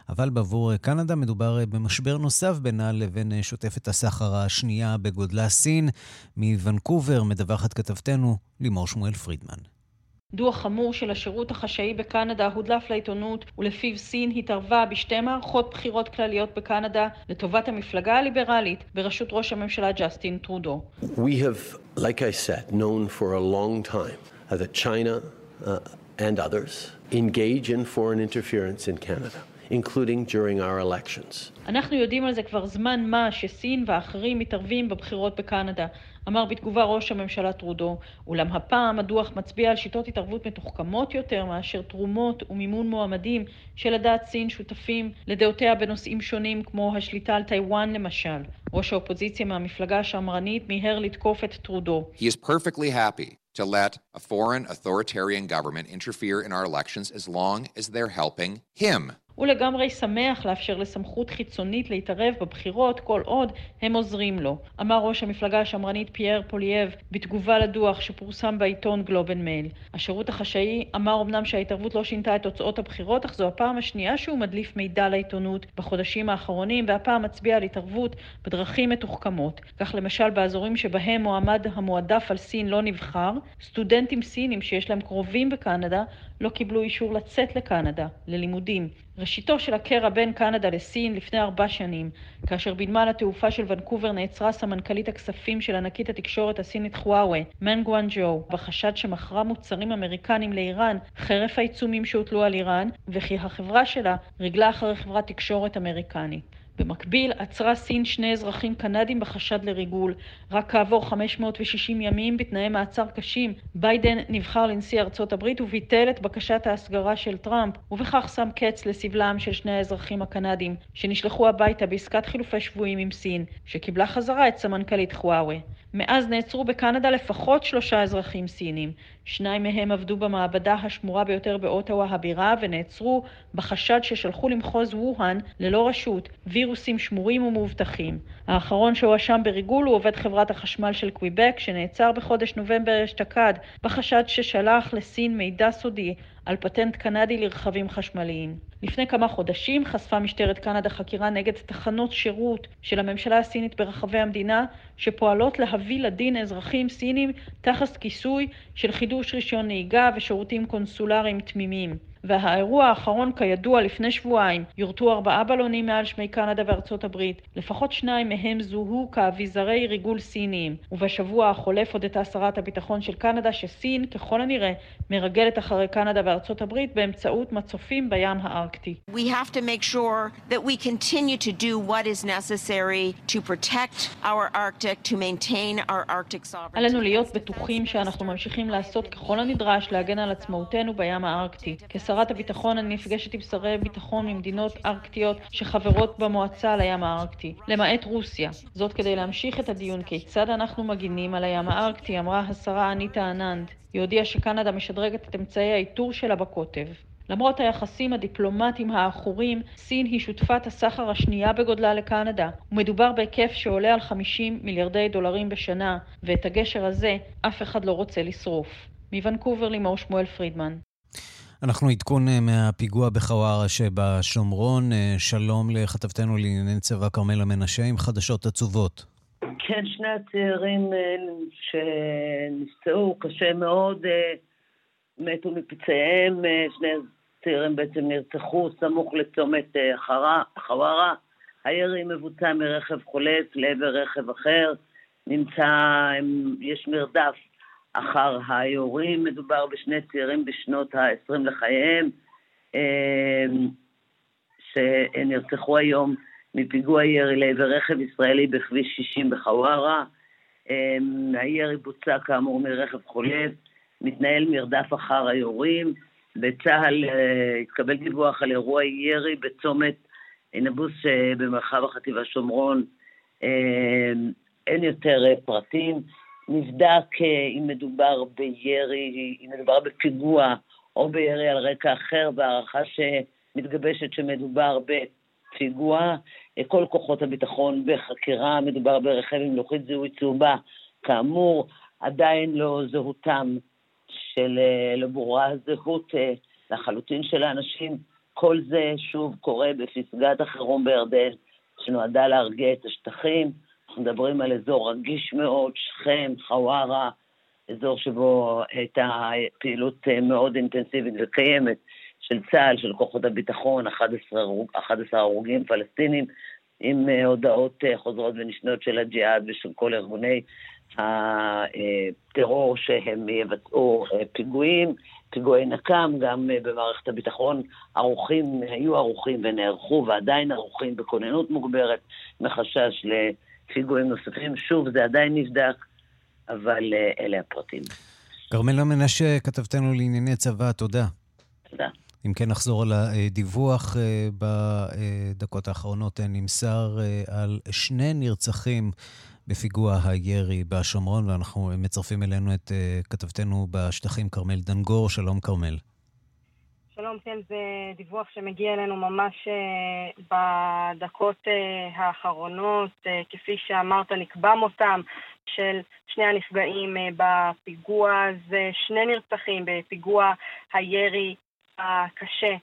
[0.08, 5.88] אבל בעבור קנדה מדובר במשבר נוסף בינה לבין שוטפת הסחר השנייה בגודלה סין.
[6.36, 9.77] מוונקובר מדווחת כתבתנו לימור שמואל פרידמן.
[10.34, 16.50] דוח חמור של השירות החשאי בקנדה הודלף לעיתונות ולפיו סין התערבה בשתי מערכות בחירות כלליות
[16.56, 20.82] בקנדה לטובת המפלגה הליברלית בראשות ראש הממשלה ג'סטין טרודו.
[21.16, 24.18] We have, like I said, known for a long time
[24.50, 25.22] that China
[25.64, 25.78] uh,
[26.18, 29.40] and others engage in foreign interference in Canada.
[29.70, 31.52] Including during our elections.
[31.66, 35.86] אנחנו יודעים על זה כבר זמן מה שסין ואחרים מתערבים בבחירות בקנדה,
[36.28, 41.82] אמר בתגובה ראש הממשלה טרודו, אולם הפעם הדוח מצביע על שיטות התערבות מתוחכמות יותר מאשר
[41.82, 43.44] תרומות ומימון מועמדים
[43.76, 48.42] שלדעת סין שותפים לדעותיה בנושאים שונים כמו השליטה על טיוואן למשל.
[48.72, 52.10] ראש האופוזיציה מהמפלגה השמרנית מיהר לתקוף את טרודו.
[52.16, 57.28] He is perfectly happy to let a foreign authoritarian government interfere in our elections as
[57.28, 59.12] long as they're helping him.
[59.38, 65.22] הוא לגמרי שמח לאפשר לסמכות חיצונית להתערב בבחירות כל עוד הם עוזרים לו, אמר ראש
[65.22, 69.68] המפלגה השמרנית פייר פוליאב בתגובה לדוח שפורסם בעיתון Globe and Mail.
[69.94, 74.38] השירות החשאי אמר אמנם שההתערבות לא שינתה את תוצאות הבחירות, אך זו הפעם השנייה שהוא
[74.38, 79.60] מדליף מידע לעיתונות בחודשים האחרונים, והפעם מצביע על התערבות בדרכים מתוחכמות.
[79.80, 85.50] כך למשל באזורים שבהם מועמד המועדף על סין לא נבחר, סטודנטים סינים שיש להם קרובים
[85.50, 86.04] בקנדה
[86.40, 88.88] לא קיבלו אישור לצאת לקנדה, ללימודים.
[89.18, 92.10] ראשיתו של הקרע בין קנדה לסין לפני ארבע שנים,
[92.46, 98.42] כאשר בנמל התעופה של ונקובר נעצרה סמנכ"לית הכספים של ענקית התקשורת הסינית חואווי, מנג וואנג'ואו,
[98.50, 104.96] בחשד שמכרה מוצרים אמריקנים לאיראן חרף העיצומים שהוטלו על איראן, וכי החברה שלה ריגלה אחרי
[104.96, 106.57] חברת תקשורת אמריקנית.
[106.78, 110.14] במקביל עצרה סין שני אזרחים קנדים בחשד לריגול.
[110.50, 116.66] רק כעבור 560 ימים בתנאי מעצר קשים, ביידן נבחר לנשיא ארצות הברית וביטל את בקשת
[116.66, 122.60] ההסגרה של טראמפ, ובכך שם קץ לסבלם של שני האזרחים הקנדים, שנשלחו הביתה בעסקת חילופי
[122.60, 125.77] שבויים עם סין, שקיבלה חזרה את סמנכ"לית חואווי.
[125.94, 128.92] מאז נעצרו בקנדה לפחות שלושה אזרחים סינים.
[129.24, 133.22] שניים מהם עבדו במעבדה השמורה ביותר באוטווה הבירה ונעצרו
[133.54, 138.18] בחשד ששלחו למחוז ווהאן ללא רשות וירוסים שמורים ומאובטחים.
[138.46, 144.94] האחרון שהואשם בריגול הוא עובד חברת החשמל של קוויבק שנעצר בחודש נובמבר אשתקד בחשד ששלח
[144.94, 146.14] לסין מידע סודי
[146.48, 148.56] על פטנט קנדי לרכבים חשמליים.
[148.82, 154.66] לפני כמה חודשים חשפה משטרת קנדה חקירה נגד תחנות שירות של הממשלה הסינית ברחבי המדינה
[154.96, 161.98] שפועלות להביא לדין אזרחים סינים תחת כיסוי של חידוש רישיון נהיגה ושירותים קונסולריים תמימים.
[162.24, 168.28] והאירוע האחרון כידוע לפני שבועיים יורטו ארבעה בלונים מעל שמי קנדה וארצות הברית, לפחות שניים
[168.28, 174.72] מהם זוהו כאביזרי ריגול סיניים, ובשבוע החולף הודתה שרת הביטחון של קנדה שסין ככל הנראה
[175.10, 178.94] מרגלת אחרי קנדה וארצות הברית באמצעות מצופים בים הארקטי.
[179.10, 183.98] We have to make sure that we continue to do what is necessary to protect
[184.24, 186.78] our Arctic, to maintain our Arctic sovereignty.
[186.78, 191.76] עלינו להיות בטוחים שאנחנו ממשיכים לעשות ככל הנדרש להגן על עצמאותנו בים הארקטי.
[192.08, 198.04] כשרת הביטחון אני נפגשת עם שרי ביטחון ממדינות ארקטיות שחברות במועצה על הים הארקטי, למעט
[198.04, 198.50] רוסיה.
[198.74, 203.70] זאת כדי להמשיך את הדיון כיצד אנחנו מגינים על הים הארקטי, אמרה השרה אניטה אננד.
[203.92, 206.86] היא הודיעה שקנדה משדרגת את אמצעי האיתור שלה בקוטב.
[207.30, 214.00] למרות היחסים הדיפלומטיים העכורים, סין היא שותפת הסחר השנייה בגודלה לקנדה, ומדובר בהיקף שעולה על
[214.00, 218.88] 50 מיליארדי דולרים בשנה, ואת הגשר הזה אף אחד לא רוצה לשרוף.
[219.12, 220.78] מוונקובר לימור שמואל פרידמן.
[221.62, 224.82] אנחנו עדכון מהפיגוע בחווארה שבשומרון.
[225.18, 229.04] שלום לכתבתנו לענייני צבא כרמלה מנשה עם חדשות עצובות.
[229.40, 230.90] כן, שני הצעירים
[231.50, 234.06] שנפצעו קשה מאוד,
[235.18, 236.42] מתו מפצעיהם,
[236.78, 236.88] שני
[237.44, 239.76] צעירים בעצם נרצחו סמוך לצומת
[240.66, 241.14] חווארה.
[241.64, 244.72] הירי מבוצע מרכב חולף לעבר רכב אחר,
[245.26, 245.66] נמצא,
[246.60, 247.34] יש מרדף
[247.98, 252.10] אחר היורים, מדובר בשני צעירים בשנות ה-20 לחייהם,
[252.74, 253.68] אמ,
[254.72, 256.14] שנרצחו היום
[256.54, 260.04] מפיגוע ירי לעבר רכב ישראלי בכביש 60 בחווארה.
[260.70, 263.52] אמ, הירי בוצע כאמור מרכב חולף,
[264.00, 265.94] מתנהל מרדף אחר היורים.
[266.40, 269.94] בצה"ל אה, התקבל דיווח על אירוע ירי בצומת
[270.54, 272.84] נבוס אה, במרחב החטיבה שומרון.
[274.66, 275.94] אין יותר אה, פרטים.
[276.48, 280.54] נבדק אה, אם מדובר בירי, אם מדובר בפיגוע
[280.96, 286.16] או בירי על רקע אחר, בהערכה שמתגבשת שמדובר בפיגוע.
[286.58, 290.56] אה, כל כוחות הביטחון בחקירה, מדובר ברכב עם לוחית זיהוי צהובה.
[291.02, 291.66] כאמור,
[292.00, 293.56] עדיין לא זהותם
[294.08, 294.60] של,
[294.96, 296.12] לא ברורה הזהות
[296.70, 297.98] לחלוטין של האנשים.
[298.34, 301.30] כל זה שוב קורה בפסגת החירום בירדן,
[301.84, 303.52] שנועדה להרגיע את השטחים.
[303.88, 307.10] אנחנו מדברים על אזור רגיש מאוד, שכם, חווארה,
[307.70, 311.76] אזור שבו הייתה פעילות אה, מאוד אינטנסיבית וקיימת
[312.20, 316.26] של צה"ל, של כוחות הביטחון, 11, 11 הרוגים פלסטינים,
[316.80, 320.40] עם אה, הודעות אה, חוזרות ונשנות של הג'יהאד ושל כל ארגוני
[320.98, 324.94] הטרור שהם יבצעו פיגועים,
[325.30, 327.62] פיגועי נקם, גם במערכת הביטחון.
[327.94, 332.00] ערוכים, היו ערוכים ונערכו ועדיין ערוכים בכוננות מוגברת
[332.40, 333.12] מחשש ל...
[333.74, 334.56] פיגועים נוספים.
[334.56, 335.84] שוב, זה עדיין נבדק,
[336.48, 337.82] אבל uh, אלה הפרטים.
[338.50, 341.06] כרמלה מנשה, כתבתנו לענייני צבא, תודה.
[341.70, 341.88] תודה.
[342.26, 343.96] אם כן, נחזור על הדיווח.
[343.96, 348.90] אה, בדקות האחרונות אה, נמסר על שני נרצחים
[349.46, 352.72] בפיגוע הירי בשומרון, ואנחנו מצרפים אלינו את
[353.10, 355.10] כתבתנו בשטחים, כרמל דנגור.
[355.10, 355.76] שלום, כרמל.
[357.00, 357.56] שלום, כן, זה
[357.96, 362.90] דיווח שמגיע אלינו ממש אה, בדקות אה, האחרונות.
[363.06, 365.00] אה, כפי שאמרת, נקבע מותם
[365.46, 370.32] של שני הנפגעים בפיגוע הזה, שני נרצחים בפיגוע
[370.72, 371.34] הירי
[371.78, 372.56] הקשה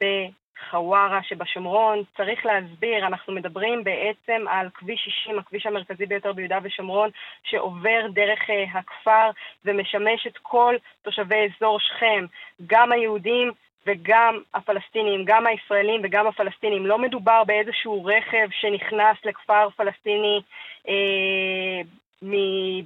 [0.00, 2.02] בחווארה שבשומרון.
[2.16, 7.10] צריך להסביר, אנחנו מדברים בעצם על כביש 60, הכביש המרכזי ביותר ביהודה ושומרון,
[7.42, 8.40] שעובר דרך
[8.74, 9.30] הכפר
[9.64, 12.24] ומשמש את כל תושבי אזור שכם,
[12.66, 13.52] גם היהודים
[13.86, 16.86] וגם הפלסטינים, גם הישראלים וגם הפלסטינים.
[16.86, 20.40] לא מדובר באיזשהו רכב שנכנס לכפר פלסטיני
[20.88, 21.80] אה,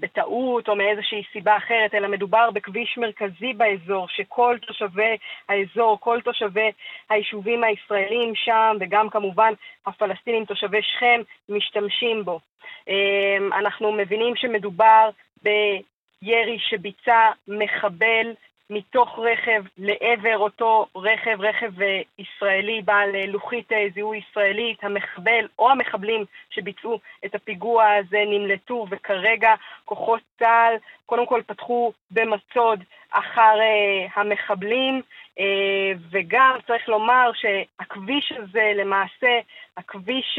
[0.00, 5.16] בטעות או מאיזושהי סיבה אחרת, אלא מדובר בכביש מרכזי באזור, שכל תושבי
[5.48, 6.70] האזור, כל תושבי
[7.10, 9.52] היישובים הישראלים שם, וגם כמובן
[9.86, 12.40] הפלסטינים תושבי שכם, משתמשים בו.
[12.88, 15.10] אה, אנחנו מבינים שמדובר
[15.42, 18.32] בירי שביצע מחבל
[18.70, 24.84] מתוך רכב לעבר אותו רכב, רכב אה, ישראלי בעל אה, לוחית אה, זיהוי ישראלית.
[24.84, 32.84] המחבל או המחבלים שביצעו את הפיגוע הזה נמלטו, וכרגע כוחות צה"ל קודם כל פתחו במצוד
[33.10, 33.58] אחר
[34.14, 35.02] המחבלים,
[36.10, 39.40] וגם צריך לומר שהכביש הזה למעשה,
[39.76, 40.38] הכביש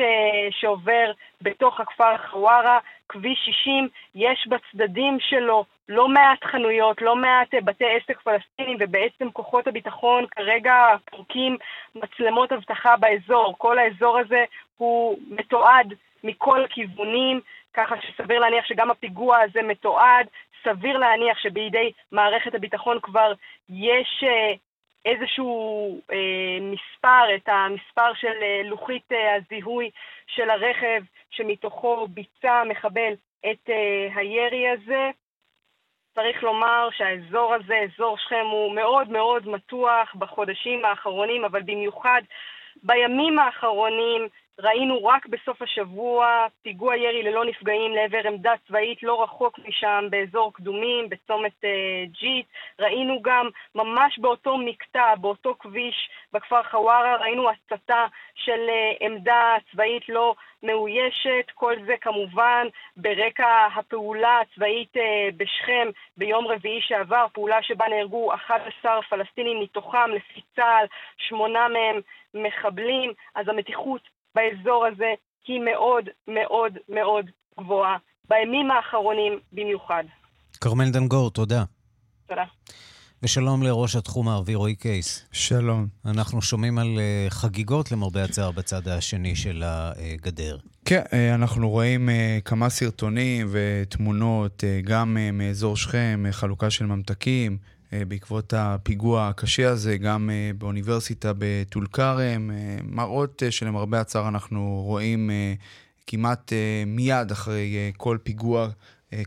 [0.52, 2.80] שעובר בתוך הכפר חווארה,
[3.10, 9.32] כביש 60, יש בצדדים שלו לא מעט חנויות, לא מעט אה, בתי עסק פלסטינים, ובעצם
[9.32, 10.74] כוחות הביטחון כרגע
[11.12, 11.58] פורקים
[11.96, 13.56] מצלמות אבטחה באזור.
[13.58, 14.44] כל האזור הזה
[14.78, 17.40] הוא מתועד מכל הכיוונים,
[17.74, 20.28] ככה שסביר להניח שגם הפיגוע הזה מתועד.
[20.64, 23.34] סביר להניח שבידי מערכת הביטחון כבר
[23.70, 24.54] יש אה,
[25.06, 29.90] איזשהו אה, מספר, את המספר של אה, לוחית אה, הזיהוי
[30.28, 33.14] של הרכב שמתוכו ביצע המחבל
[33.52, 35.10] את אה, הירי הזה.
[36.16, 42.22] צריך לומר שהאזור הזה, אזור שכם, הוא מאוד מאוד מתוח בחודשים האחרונים, אבל במיוחד
[42.84, 44.28] בימים האחרונים
[44.60, 50.54] ראינו רק בסוף השבוע פיגוע ירי ללא נפגעים לעבר עמדה צבאית לא רחוק משם באזור
[50.54, 52.46] קדומים, בצומת uh, ג'יט.
[52.80, 60.10] ראינו גם ממש באותו מקטע, באותו כביש בכפר חווארה, ראינו הצתה של uh, עמדה צבאית
[60.10, 61.52] לא מאוישת.
[61.54, 65.00] כל זה כמובן ברקע הפעולה הצבאית uh,
[65.38, 65.88] בשכם
[66.18, 70.86] ביום רביעי שעבר, פעולה שבה נהרגו 11 פלסטינים, מתוכם לפי צה"ל,
[71.18, 72.02] שמונה מהם
[72.34, 73.14] מחבלים.
[73.36, 75.14] אז המתיחות באזור הזה
[75.48, 77.26] היא מאוד מאוד מאוד
[77.60, 77.98] גבוהה,
[78.30, 80.04] בימים האחרונים במיוחד.
[80.62, 81.64] כרמל דנגור, תודה.
[82.28, 82.44] תודה.
[83.24, 85.26] ושלום לראש התחום הערבי רועי קייס.
[85.32, 85.88] שלום.
[86.06, 90.58] אנחנו שומעים על uh, חגיגות למרבה הצער בצד השני של הגדר.
[90.86, 97.58] כן, uh, אנחנו רואים uh, כמה סרטונים ותמונות, גם מאזור שכם, חלוקה של ממתקים.
[98.08, 102.52] בעקבות הפיגוע הקשה הזה, גם באוניברסיטה בטול כרם,
[102.84, 105.30] מראות שלמרבה הצער אנחנו רואים
[106.08, 106.54] כמעט
[106.88, 108.70] מיד אחרי כל פיגוע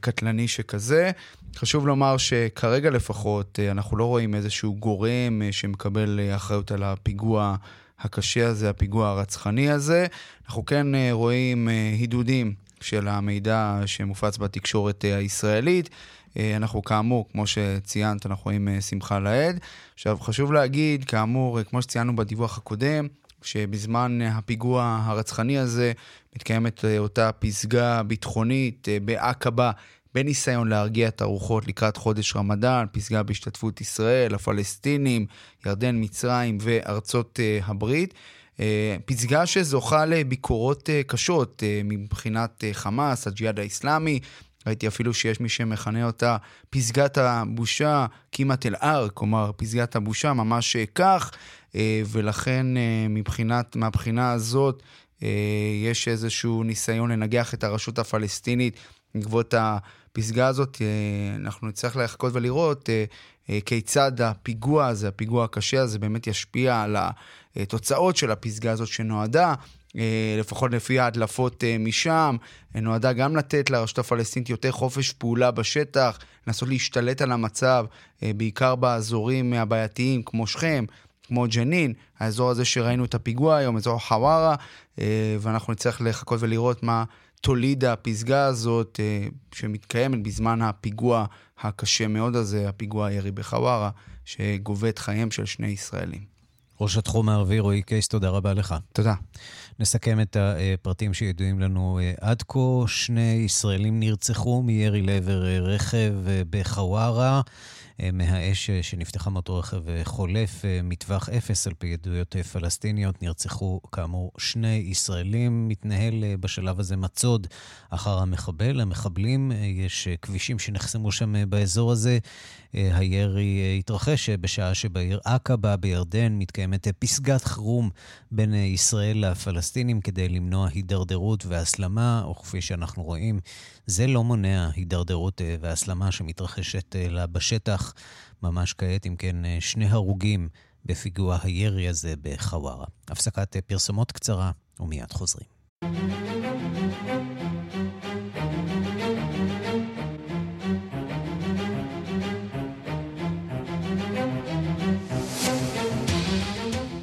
[0.01, 1.11] קטלני שכזה.
[1.57, 6.83] חשוב לומר שכרגע לפחות אה, אנחנו לא רואים איזשהו גורם אה, שמקבל אה, אחריות על
[6.83, 7.57] הפיגוע
[8.01, 10.07] הקשה הזה, הפיגוע הרצחני הזה.
[10.47, 15.91] אנחנו כן רואים הידודים של המידע שמופץ בתקשורת הישראלית.
[16.57, 19.61] אנחנו כאמור, כמו שציינת, אנחנו רואים שמחה לאיד.
[19.95, 23.07] עכשיו, חשוב להגיד, כאמור, כמו שציינו בדיווח הקודם,
[23.43, 25.93] שבזמן הפיגוע הרצחני הזה
[26.37, 29.71] מתקיימת אותה פסגה ביטחונית בעקבה
[30.15, 35.27] בניסיון להרגיע את הרוחות לקראת חודש רמדאן, פסגה בהשתתפות ישראל, הפלסטינים,
[35.67, 38.15] ירדן, מצרים וארצות הברית.
[39.05, 44.21] פסגה שזוכה לביקורות קשות מבחינת חמאס, הג'יהאד האיסלאמי.
[44.69, 46.37] ראיתי אפילו שיש מי שמכנה אותה
[46.71, 51.31] פסגת הבושה, כמעט אל-אר, כלומר פסגת הבושה, ממש כך,
[52.07, 52.67] ולכן
[53.11, 54.83] מבחינת, מהבחינה הזאת
[55.85, 58.77] יש איזשהו ניסיון לנגח את הרשות הפלסטינית
[59.15, 63.05] בעקבות הפסגה הזאת, אה, אנחנו נצטרך לחכות ולראות אה,
[63.51, 66.97] אה, כיצד הפיגוע הזה, הפיגוע הקשה הזה, באמת ישפיע על
[67.57, 69.55] התוצאות של הפסגה הזאת שנועדה.
[70.39, 72.37] לפחות לפי ההדלפות משם,
[72.75, 77.87] נועדה גם לתת לרשות הפלסטינית יותר חופש פעולה בשטח, לנסות להשתלט על המצב,
[78.23, 80.85] בעיקר באזורים הבעייתיים כמו שכם,
[81.27, 84.55] כמו ג'נין, האזור הזה שראינו את הפיגוע היום, אזור חווארה,
[85.41, 87.05] ואנחנו נצטרך לחכות ולראות מה
[87.41, 91.27] תוליד הפסגה הזאת אה, שמתקיימת בזמן הפיגוע
[91.61, 93.91] הקשה מאוד הזה, הפיגוע הירי בחווארה,
[94.25, 96.38] שגובה את חייהם של שני ישראלים.
[96.81, 98.75] ראש התחום הערבי רועי קייס, תודה רבה לך.
[98.93, 99.15] תודה.
[99.79, 102.59] נסכם את הפרטים שידועים לנו אה, עד כה.
[102.87, 106.15] שני ישראלים נרצחו מירי לעבר אה, רכב
[106.51, 107.41] בחווארה.
[108.03, 113.23] אה, מהאש אה, שנפתחה מאותו רכב אה, חולף מטווח אפס על פי עדויות פלסטיניות.
[113.23, 115.69] נרצחו כאמור שני ישראלים.
[115.69, 117.47] מתנהל בשלב הזה מצוד
[117.91, 118.81] אחר המחבל.
[118.81, 122.19] המחבלים, יש כבישים שנחסמו שם באזור הזה.
[122.73, 127.91] הירי התרחש בשעה שבעיר עקבה בירדן מתקיימת פסגת חירום
[128.31, 133.41] בין ישראל לפלסטינים כדי למנוע הידרדרות והסלמה, או כפי שאנחנו רואים,
[133.91, 137.95] זה לא מונע הידרדרות והסלמה שמתרחשת לה בשטח.
[138.43, 140.49] ממש כעת, אם כן, שני הרוגים
[140.85, 142.87] בפיגוע הירי הזה בחווארה.
[143.09, 145.49] הפסקת פרסומות קצרה ומיד חוזרים.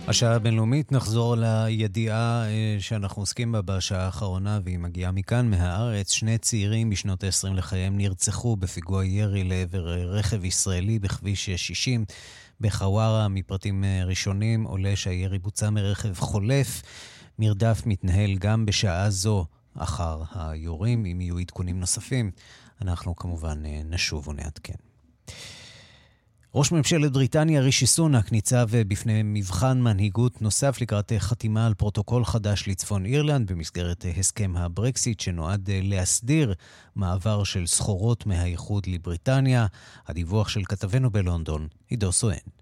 [0.07, 6.11] השעה הבינלאומית, נחזור לידיעה אה, שאנחנו עוסקים בה בשעה האחרונה, והיא מגיעה מכאן, מהארץ.
[6.11, 12.05] שני צעירים בשנות ה-20 לחייהם נרצחו בפיגוע ירי לעבר אה, רכב ישראלי בכביש 60
[12.61, 13.27] בחווארה.
[13.27, 16.81] מפרטים אה, ראשונים עולה שהירי בוצע מרכב חולף.
[17.39, 19.45] מרדף מתנהל גם בשעה זו
[19.77, 21.05] אחר היורים.
[21.05, 22.31] אם יהיו עדכונים נוספים,
[22.81, 24.75] אנחנו כמובן נשוב ונעדכן.
[26.57, 32.67] ראש ממשלת בריטניה רישי סונאק ניצב בפני מבחן מנהיגות נוסף לקראת חתימה על פרוטוקול חדש
[32.67, 36.53] לצפון אירלנד במסגרת הסכם הברקסיט שנועד להסדיר
[36.95, 39.65] מעבר של סחורות מהאיחוד לבריטניה.
[40.07, 42.54] הדיווח של כתבנו בלונדון, עידו סואן.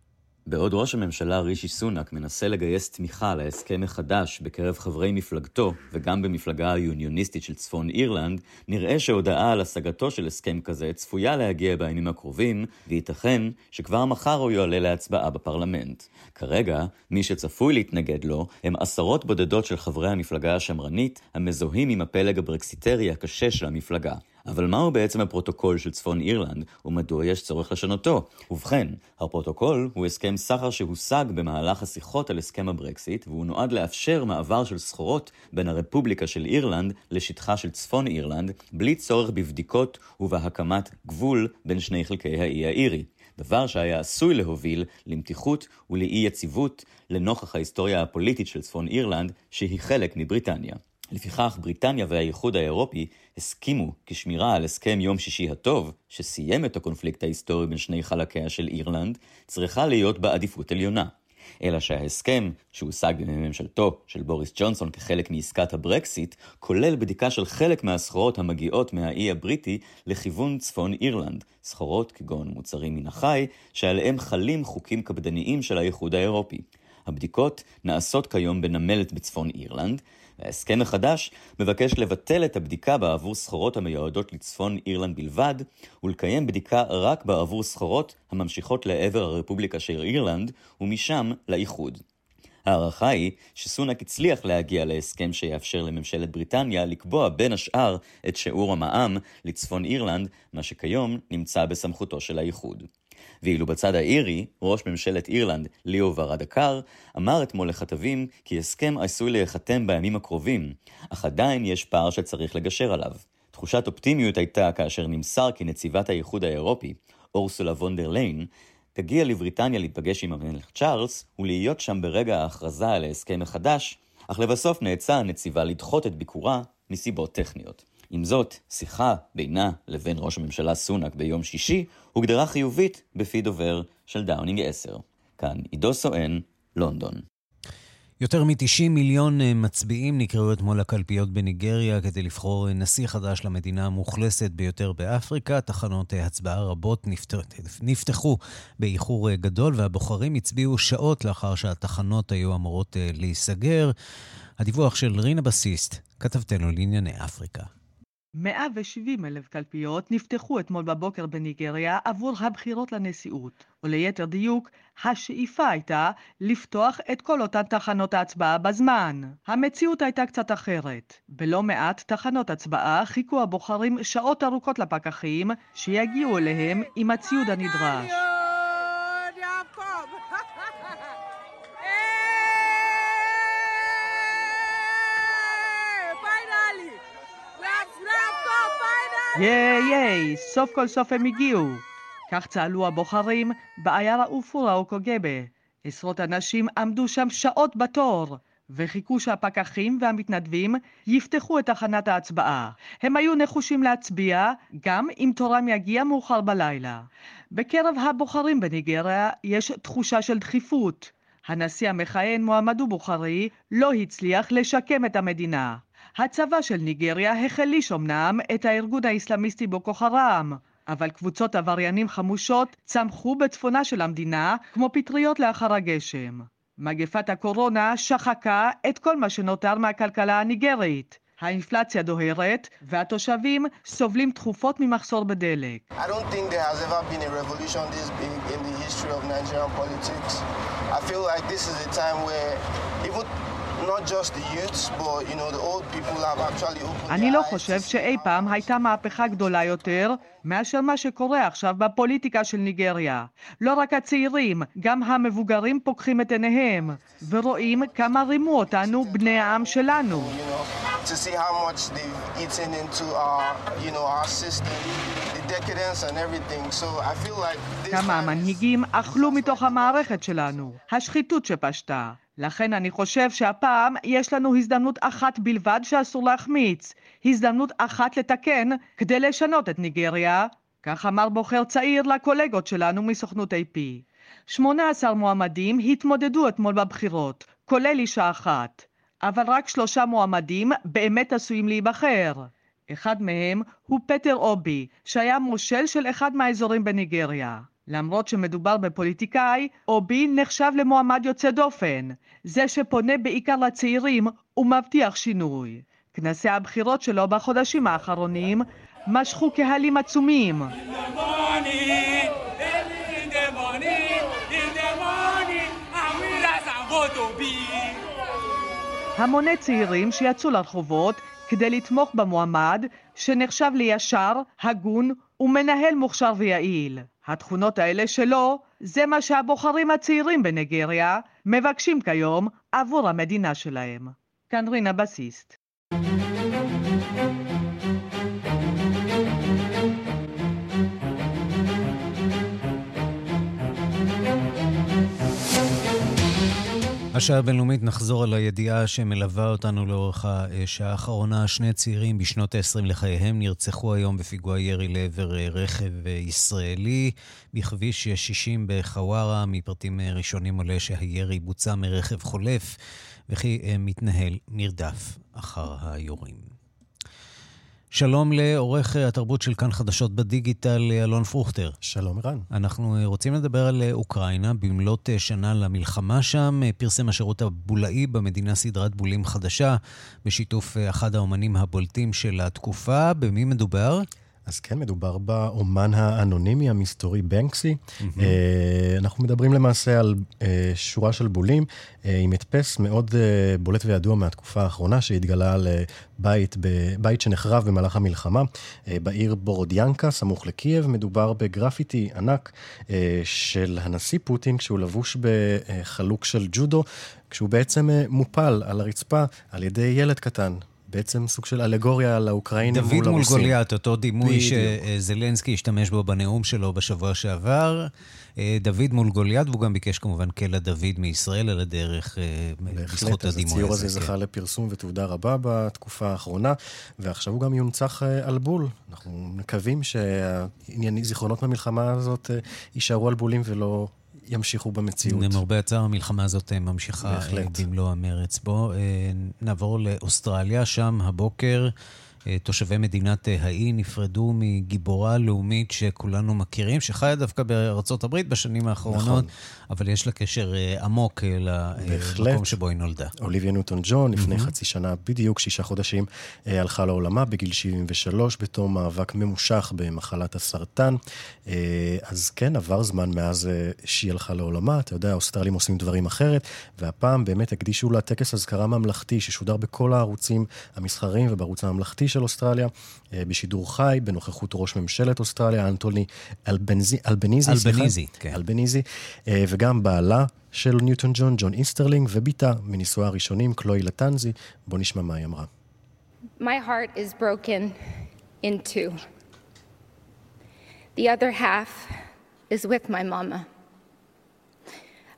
[0.47, 6.73] בעוד ראש הממשלה רישי סונאק מנסה לגייס תמיכה להסכם מחודש בקרב חברי מפלגתו וגם במפלגה
[6.73, 12.65] היוניוניסטית של צפון אירלנד, נראה שהודעה על השגתו של הסכם כזה צפויה להגיע בימים הקרובים,
[12.87, 16.03] וייתכן שכבר מחר הוא יועלה להצבעה בפרלמנט.
[16.35, 22.39] כרגע, מי שצפוי להתנגד לו הם עשרות בודדות של חברי המפלגה השמרנית המזוהים עם הפלג
[22.39, 24.13] הברקסיטרי הקשה של המפלגה.
[24.47, 28.25] אבל מהו בעצם הפרוטוקול של צפון אירלנד, ומדוע יש צורך לשנותו?
[28.51, 28.87] ובכן,
[29.19, 34.77] הפרוטוקול הוא הסכם סחר שהושג במהלך השיחות על הסכם הברקסיט, והוא נועד לאפשר מעבר של
[34.77, 41.79] סחורות בין הרפובליקה של אירלנד לשטחה של צפון אירלנד, בלי צורך בבדיקות ובהקמת גבול בין
[41.79, 43.03] שני חלקי האי האירי.
[43.37, 50.13] דבר שהיה עשוי להוביל למתיחות ולאי יציבות לנוכח ההיסטוריה הפוליטית של צפון אירלנד, שהיא חלק
[50.15, 50.75] מבריטניה.
[51.11, 57.67] לפיכך, בריטניה והאיחוד האירופי הסכימו כשמירה על הסכם יום שישי הטוב, שסיים את הקונפליקט ההיסטורי
[57.67, 61.05] בין שני חלקיה של אירלנד, צריכה להיות בעדיפות עליונה.
[61.63, 68.39] אלא שההסכם שהושג בממשלתו של בוריס ג'ונסון כחלק מעסקת הברקסיט, כולל בדיקה של חלק מהסחורות
[68.39, 69.77] המגיעות מהאי הבריטי
[70.07, 76.61] לכיוון צפון אירלנד, סחורות כגון מוצרים מן החי, שעליהם חלים חוקים קפדניים של האיחוד האירופי.
[77.07, 80.01] הבדיקות נעשות כיום בנמלת בצפון אירלנד,
[80.43, 85.55] וההסכם החדש מבקש לבטל את הבדיקה בעבור סחורות המיועדות לצפון אירלנד בלבד,
[86.03, 91.97] ולקיים בדיקה רק בעבור סחורות הממשיכות לעבר הרפובליקה של אירלנד, ומשם לאיחוד.
[92.65, 99.17] ההערכה היא שסונאק הצליח להגיע להסכם שיאפשר לממשלת בריטניה לקבוע בין השאר את שיעור המע"מ
[99.45, 102.83] לצפון אירלנד, מה שכיום נמצא בסמכותו של האיחוד.
[103.43, 106.79] ואילו בצד האירי, ראש ממשלת אירלנד, ליאו ורדקר,
[107.17, 110.73] אמר אתמול לכתבים כי הסכם עשוי להיחתם בימים הקרובים,
[111.09, 113.11] אך עדיין יש פער שצריך לגשר עליו.
[113.51, 116.93] תחושת אופטימיות הייתה כאשר נמסר כי נציבת האיחוד האירופי,
[117.35, 118.45] אורסולה פון דר ליין,
[118.93, 124.81] תגיע לבריטניה להיפגש עם המלך צ'ארלס ולהיות שם ברגע ההכרזה על ההסכם החדש, אך לבסוף
[124.81, 127.85] נאלצה הנציבה לדחות את ביקורה מסיבות טכניות.
[128.13, 134.25] עם זאת, שיחה בינה לבין ראש הממשלה סונאק ביום שישי הוגדרה חיובית בפי דובר של
[134.25, 134.97] דאונינג 10.
[135.37, 136.39] כאן עידו סואן,
[136.75, 137.13] לונדון.
[138.21, 143.85] יותר מ-90 מיליון אה, מצביעים נקראו אתמול לקלפיות בניגריה כדי לבחור אה, נשיא חדש למדינה
[143.85, 145.61] המאוכלסת ביותר באפריקה.
[145.61, 147.07] תחנות אה, הצבעה רבות
[147.81, 148.37] נפתחו
[148.79, 153.91] באיחור גדול, והבוחרים הצביעו שעות לאחר שהתחנות היו אמורות להיסגר.
[154.59, 157.63] הדיווח של רינה בסיסט, כתבתנו לענייני אפריקה.
[158.35, 164.69] 170 אלף קלפיות נפתחו אתמול בבוקר בניגריה עבור הבחירות לנשיאות, וליתר דיוק,
[165.03, 166.11] השאיפה הייתה
[166.41, 169.21] לפתוח את כל אותן תחנות ההצבעה בזמן.
[169.47, 171.13] המציאות הייתה קצת אחרת.
[171.29, 178.32] בלא מעט תחנות הצבעה חיכו הבוחרים שעות ארוכות לפקחים שיגיעו אליהם עם הציוד הנדרש.
[189.39, 191.67] ייי ייי, סוף כל סוף הם הגיעו.
[192.31, 195.29] כך צהלו הבוחרים בעיירה אופורה או קוגבה.
[195.83, 198.37] עשרות אנשים עמדו שם שעות בתור,
[198.69, 200.75] וחיכו שהפקחים והמתנדבים
[201.07, 202.71] יפתחו את תחנת ההצבעה.
[203.01, 204.51] הם היו נחושים להצביע,
[204.85, 207.01] גם אם תורם יגיע מאוחר בלילה.
[207.51, 211.11] בקרב הבוחרים בניגריה יש תחושה של דחיפות.
[211.47, 215.77] הנשיא המכהן מועמדו בוכרי לא הצליח לשקם את המדינה.
[216.17, 220.53] הצבא של ניגריה החליש אמנם את הארגון האסלאמיסטי בוקו חראם,
[220.87, 226.39] אבל קבוצות עבריינים חמושות צמחו בצפונה של המדינה כמו פטריות לאחר הגשם.
[226.77, 231.19] מגפת הקורונה שחקה את כל מה שנותר מהכלכלה הניגרית.
[231.41, 235.81] האינפלציה דוהרת, והתושבים סובלים תכופות ממחסור בדלק.
[243.03, 243.52] Like
[247.09, 250.13] אני לא חושב שאי פעם הייתה מהפכה גדולה יותר
[250.45, 253.25] מאשר מה שקורה עכשיו בפוליטיקה של ניגריה.
[253.61, 256.89] לא רק הצעירים, גם המבוגרים פוקחים את עיניהם,
[257.29, 260.23] ורואים כמה רימו אותנו בני העם שלנו.
[267.91, 272.22] כמה המנהיגים אכלו מתוך המערכת שלנו, השחיתות שפשטה.
[272.37, 276.93] לכן אני חושב שהפעם יש לנו הזדמנות אחת בלבד שאסור להחמיץ.
[277.25, 280.47] הזדמנות אחת לתקן כדי לשנות את ניגריה.
[280.83, 283.79] כך אמר בוחר צעיר לקולגות שלנו מסוכנות AP.
[284.47, 288.85] 18 מועמדים התמודדו אתמול בבחירות, כולל אישה אחת.
[289.23, 292.33] אבל רק שלושה מועמדים באמת עשויים להיבחר.
[292.93, 297.59] אחד מהם הוא פטר אובי, שהיה מושל של אחד מהאזורים בניגריה.
[297.87, 302.09] למרות שמדובר בפוליטיקאי, אובי נחשב למועמד יוצא דופן,
[302.43, 304.27] זה שפונה בעיקר לצעירים
[304.57, 305.81] ומבטיח שינוי.
[306.13, 308.61] כנסי הבחירות שלו בחודשים האחרונים
[309.07, 310.61] משכו קהלים עצומים.
[319.17, 321.15] המוני צעירים שיצאו לרחובות
[321.49, 326.99] כדי לתמוך במועמד שנחשב לישר, הגון ומנהל מוכשר ויעיל.
[327.27, 334.07] התכונות האלה שלו, זה מה שהבוחרים הצעירים בניגריה מבקשים כיום עבור המדינה שלהם.
[334.49, 335.62] כאן רינה בסיסט.
[347.15, 351.47] השעה הבינלאומית נחזור על הידיעה שמלווה אותנו לאורך השעה האחרונה.
[351.47, 357.11] שני צעירים בשנות ה-20 לחייהם נרצחו היום בפיגוע ירי לעבר רכב ישראלי
[357.53, 359.45] בכביש 60 בחווארה.
[359.45, 362.77] מפרטים ראשונים עולה שהירי בוצע מרכב חולף
[363.29, 366.52] וכי מתנהל מרדף אחר היורים.
[367.95, 371.71] שלום לעורך התרבות של כאן חדשות בדיגיטל, אלון פרוכטר.
[371.81, 372.39] שלום, ערן.
[372.51, 374.53] אנחנו רוצים לדבר על אוקראינה.
[374.53, 379.75] במלאת שנה למלחמה שם, פרסם השירות הבולאי במדינה סדרת בולים חדשה,
[380.25, 383.13] בשיתוף אחד האומנים הבולטים של התקופה.
[383.13, 384.01] במי מדובר?
[384.45, 387.75] אז כן, מדובר באומן האנונימי המסתורי בנקסי.
[387.75, 388.03] Mm-hmm.
[388.97, 391.65] אנחנו מדברים למעשה על אה, שורה של בולים
[392.05, 393.15] אה, עם הדפס מאוד
[393.59, 395.67] בולט וידוע מהתקופה האחרונה, שהתגלה על
[396.19, 396.57] בית,
[396.99, 398.41] בית שנחרב במהלך המלחמה
[398.87, 400.87] בעיר בורודיאנקה, סמוך לקייב.
[400.87, 402.51] מדובר בגרפיטי ענק
[403.23, 406.83] של הנשיא פוטין, כשהוא לבוש בחלוק של ג'ודו,
[407.29, 410.53] כשהוא בעצם מופל על הרצפה על ידי ילד קטן.
[410.93, 413.03] בעצם סוג של אלגוריה לאוקראינים מול הרוסים.
[413.03, 417.87] דוד מול גוליית, אותו דימוי שזלנסקי השתמש בו בנאום שלו בשבוע שעבר.
[418.37, 422.23] אה, דוד מול גוליית, והוא גם ביקש כמובן קלע דוד מישראל על הדרך אה,
[422.63, 423.53] בזכות הדימוי הזה.
[423.53, 426.53] הציור הזה זכה לפרסום ותעודה רבה בתקופה האחרונה,
[426.99, 428.67] ועכשיו הוא גם יונצח אה, על בול.
[428.91, 432.31] אנחנו מקווים שהזיכרונות מהמלחמה הזאת
[432.75, 433.87] יישארו על בולים ולא
[434.29, 435.21] ימשיכו במציאות.
[435.23, 437.59] למרבה הצער, המלחמה הזאת אה, ממשיכה אה, בהחלט.
[437.59, 438.39] במלוא המרץ.
[438.43, 438.77] בואו אה,
[439.41, 441.69] נעבור לאוסטרליה, שם הבוקר
[442.43, 449.03] תושבי מדינת אה, האי נפרדו מגיבורה לאומית שכולנו מכירים, שחיה דווקא בארצות הברית בשנים האחרונות,
[449.03, 449.25] נכון.
[449.69, 451.23] אבל יש לה קשר אה, עמוק
[452.19, 453.07] למקום שבו היא נולדה.
[453.21, 454.39] אוליביה נוטון ג'ון, לפני mm-hmm.
[454.39, 456.05] חצי שנה, בדיוק שישה חודשים,
[456.45, 460.95] הלכה לעולמה בגיל 73, בתום מאבק ממושך במחלת הסרטן.
[462.03, 463.49] אז כן, עבר זמן מאז
[463.85, 464.79] שהיא הלכה לעולמה.
[464.79, 466.47] אתה יודע, האוסטרלים עושים דברים אחרת,
[466.79, 470.45] והפעם באמת הקדישו לה טקס אזכרה ממלכתי ששודר בכל הערוצים
[470.75, 472.07] המסחריים ובערוץ הממלכתי.
[472.13, 472.67] של אוסטרליה,
[473.13, 476.05] בשידור חי, בנוכחות ראש ממשלת אוסטרליה, אנטוני
[476.47, 478.33] אלבניזי, אלבניזי, אלבניזי, כן.
[478.33, 478.81] אלבניזי,
[479.27, 484.31] וגם בעלה של ניוטון ג'ון, ג'ון איסטרלינג, ובתה מנישואיה הראשונים, קלוי לטנזי.
[484.67, 485.45] בוא נשמע מה היא אמרה.
[486.39, 487.73] My heart is broken
[488.43, 488.91] in two.
[490.95, 491.71] The other half
[492.49, 493.39] is with my mama.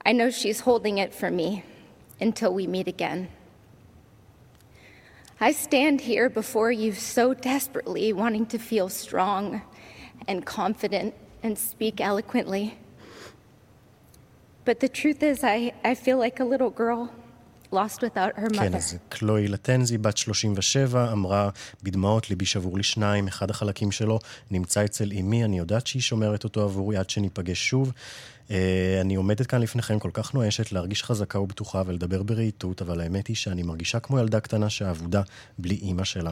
[0.05, 1.49] I know she's holding it for me
[2.21, 3.27] until we meet again.
[5.40, 9.62] I stand here before you so desperately wanting to feel strong
[10.28, 12.78] and confident and speak eloquently.
[14.66, 17.10] But the truth is, I, I feel like a little girl
[17.70, 18.68] lost without her mother.
[18.68, 21.50] כן, אז קלוי לטנזי, בת 37, אמרה,
[21.82, 24.18] בדמעות ליבי שבור לשניים, אחד החלקים שלו
[24.50, 27.92] נמצא אצל אמי, אני יודעת שהיא שומרת אותו עבורי עד שניפגש שוב.
[28.51, 33.27] אה, אני עומדת כאן לפניכם כל כך נואשת להרגיש חזקה ובטוחה ולדבר ברהיטות, אבל האמת
[33.27, 35.21] היא שאני מרגישה כמו ילדה קטנה שאבודה
[35.57, 36.31] בלי אימא שלה.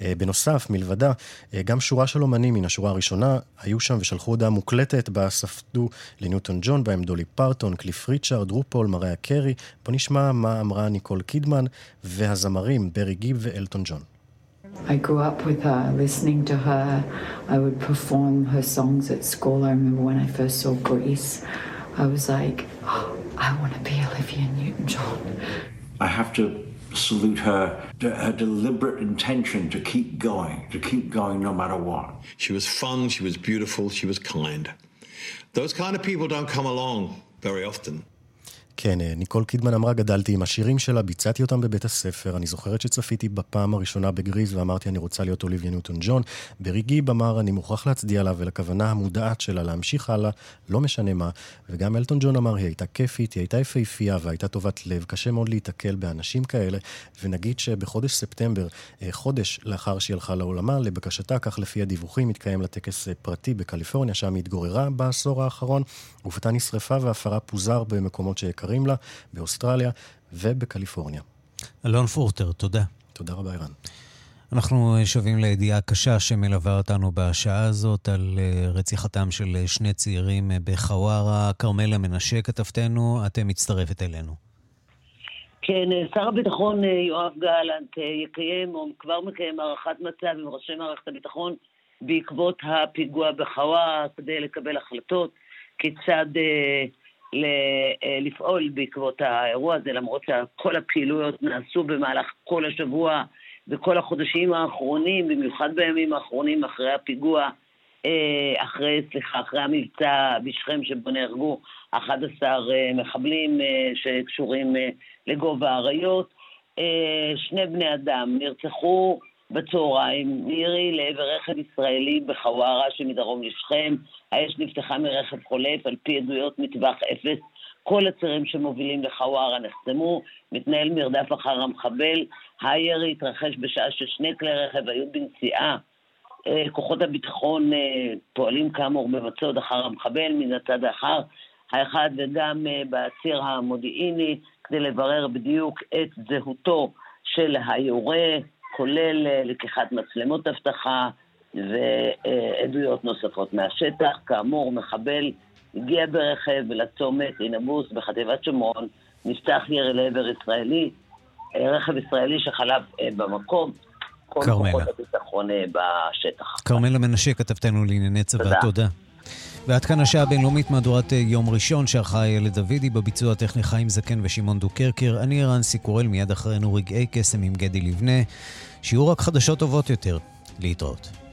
[0.00, 1.12] אה, בנוסף, מלבדה,
[1.54, 5.88] אה, גם שורה של אומנים מן השורה הראשונה היו שם ושלחו הודעה מוקלטת בה ספדו
[6.20, 9.54] לניוטון ג'ון, בהם דולי פרטון, קליף ריצ'רד, רופול, מריה קרי.
[9.84, 11.64] בוא נשמע מה אמרה ניקול קידמן
[12.04, 14.17] והזמרים ברי גיב ואלטון ג'ון.
[14.86, 17.04] I grew up with her, listening to her.
[17.48, 19.64] I would perform her songs at school.
[19.64, 21.44] I remember when I first saw Grease,
[21.96, 25.40] I was like, oh, I want to be Olivia Newton John.
[26.00, 26.64] I have to
[26.94, 32.14] salute her, her deliberate intention to keep going, to keep going no matter what.
[32.36, 34.72] She was fun, she was beautiful, she was kind.
[35.52, 38.04] Those kind of people don't come along very often.
[38.80, 42.36] כן, אה, ניקול קידמן אמרה, גדלתי עם השירים שלה, ביצעתי אותם בבית הספר.
[42.36, 46.22] אני זוכרת שצפיתי בפעם הראשונה בגריז ואמרתי, אני רוצה להיות אוליביה ניוטון ג'ון.
[46.60, 50.30] בריגיב אמר, אני מוכרח להצדיע לה ולכוונה המודעת שלה להמשיך הלאה,
[50.68, 51.30] לא משנה מה.
[51.70, 55.04] וגם אלטון ג'ון אמר, היא הייתה כיפית, היא הייתה יפהפייה והייתה טובת לב.
[55.04, 56.78] קשה מאוד להיתקל באנשים כאלה.
[57.22, 58.66] ונגיד שבחודש ספטמבר,
[59.02, 63.54] אה, חודש לאחר שהיא הלכה לעולמה, לבקשתה, כך לפי הדיווחים, התקיים לה טקס אה, פרטי
[63.54, 65.82] בקליפורניה, שם היא התגוררה בעשור האחרון.
[66.24, 68.67] גופתה נשרפה והפרה פוזר במקומות שיקרים.
[68.68, 68.94] יקרים לה,
[69.32, 69.90] באוסטרליה
[70.32, 71.22] ובקליפורניה.
[71.86, 72.82] אלון פורטר, תודה.
[73.12, 73.72] תודה רבה, ערן.
[74.52, 80.50] אנחנו שבים לידיעה קשה שמלווה אותנו בשעה הזאת על אה, רציחתם של אה, שני צעירים
[80.50, 81.50] אה, בחווארה.
[81.58, 84.32] כרמלה מנשה, כתבתנו, את מצטרפת אלינו.
[85.62, 91.54] כן, שר הביטחון יואב גלנט יקיים, או כבר מקיים הערכת מצב עם ראשי מערכת הביטחון
[92.00, 95.30] בעקבות הפיגוע בחווארה, כדי לקבל החלטות
[95.78, 96.84] כיצד אה,
[98.20, 103.22] לפעול בעקבות האירוע הזה, למרות שכל הפעילויות נעשו במהלך כל השבוע
[103.68, 107.50] וכל החודשים האחרונים, במיוחד בימים האחרונים אחרי הפיגוע,
[108.56, 111.60] אחרי, סליחה, אחרי המבצע בשכם שבו נהרגו
[111.90, 112.58] 11
[112.94, 113.60] מחבלים
[113.94, 114.76] שקשורים
[115.26, 116.34] לגובה האריות.
[117.36, 119.20] שני בני אדם נרצחו
[119.50, 123.94] בצהריים מירי לעבר רכב ישראלי בחווארה שמדרום לשכם.
[124.32, 127.38] האש נפתחה מרכב חולף על פי עדויות מטווח אפס.
[127.82, 130.22] כל הצירים שמובילים לחווארה נחסמו,
[130.52, 132.24] מתנהל מרדף אחר המחבל.
[132.62, 135.76] הירי התרחש בשעה ששני כלי רכב היו בנסיעה.
[136.46, 141.20] אה, כוחות הביטחון אה, פועלים כאמור במצוד אחר המחבל מן הצד האחר,
[141.72, 146.92] האחד וגם אה, בציר המודיעיני כדי לברר בדיוק את זהותו
[147.24, 148.36] של היורה.
[148.78, 151.08] כולל אה, לקיחת מצלמות אבטחה
[151.54, 154.18] ועדויות נוספות מהשטח.
[154.26, 155.32] כאמור, מחבל
[155.74, 158.88] הגיע ברכב לצומת עינבוס בחטיבת שומרון,
[159.24, 160.90] נפתח ירי לעבר ישראלי,
[161.56, 163.72] אה, רכב ישראלי שחלף אה, במקום.
[164.28, 166.56] כל כוחות הביטחון בשטח.
[166.64, 168.60] כרמלה מנשה, כתבתנו לענייני צבא, תודה.
[168.60, 168.86] תודה.
[169.68, 174.58] ועד כאן השעה הבינלאומית מהדורת יום ראשון שערכה איילת דוידי בביצוע הטכני חיים זקן ושמעון
[174.58, 175.18] דוקרקר.
[175.22, 178.22] אני רנסי קורל, מיד אחרינו רגעי קסם עם גדי לבנה.
[178.82, 180.18] שיהיו רק חדשות טובות יותר.
[180.58, 181.27] להתראות.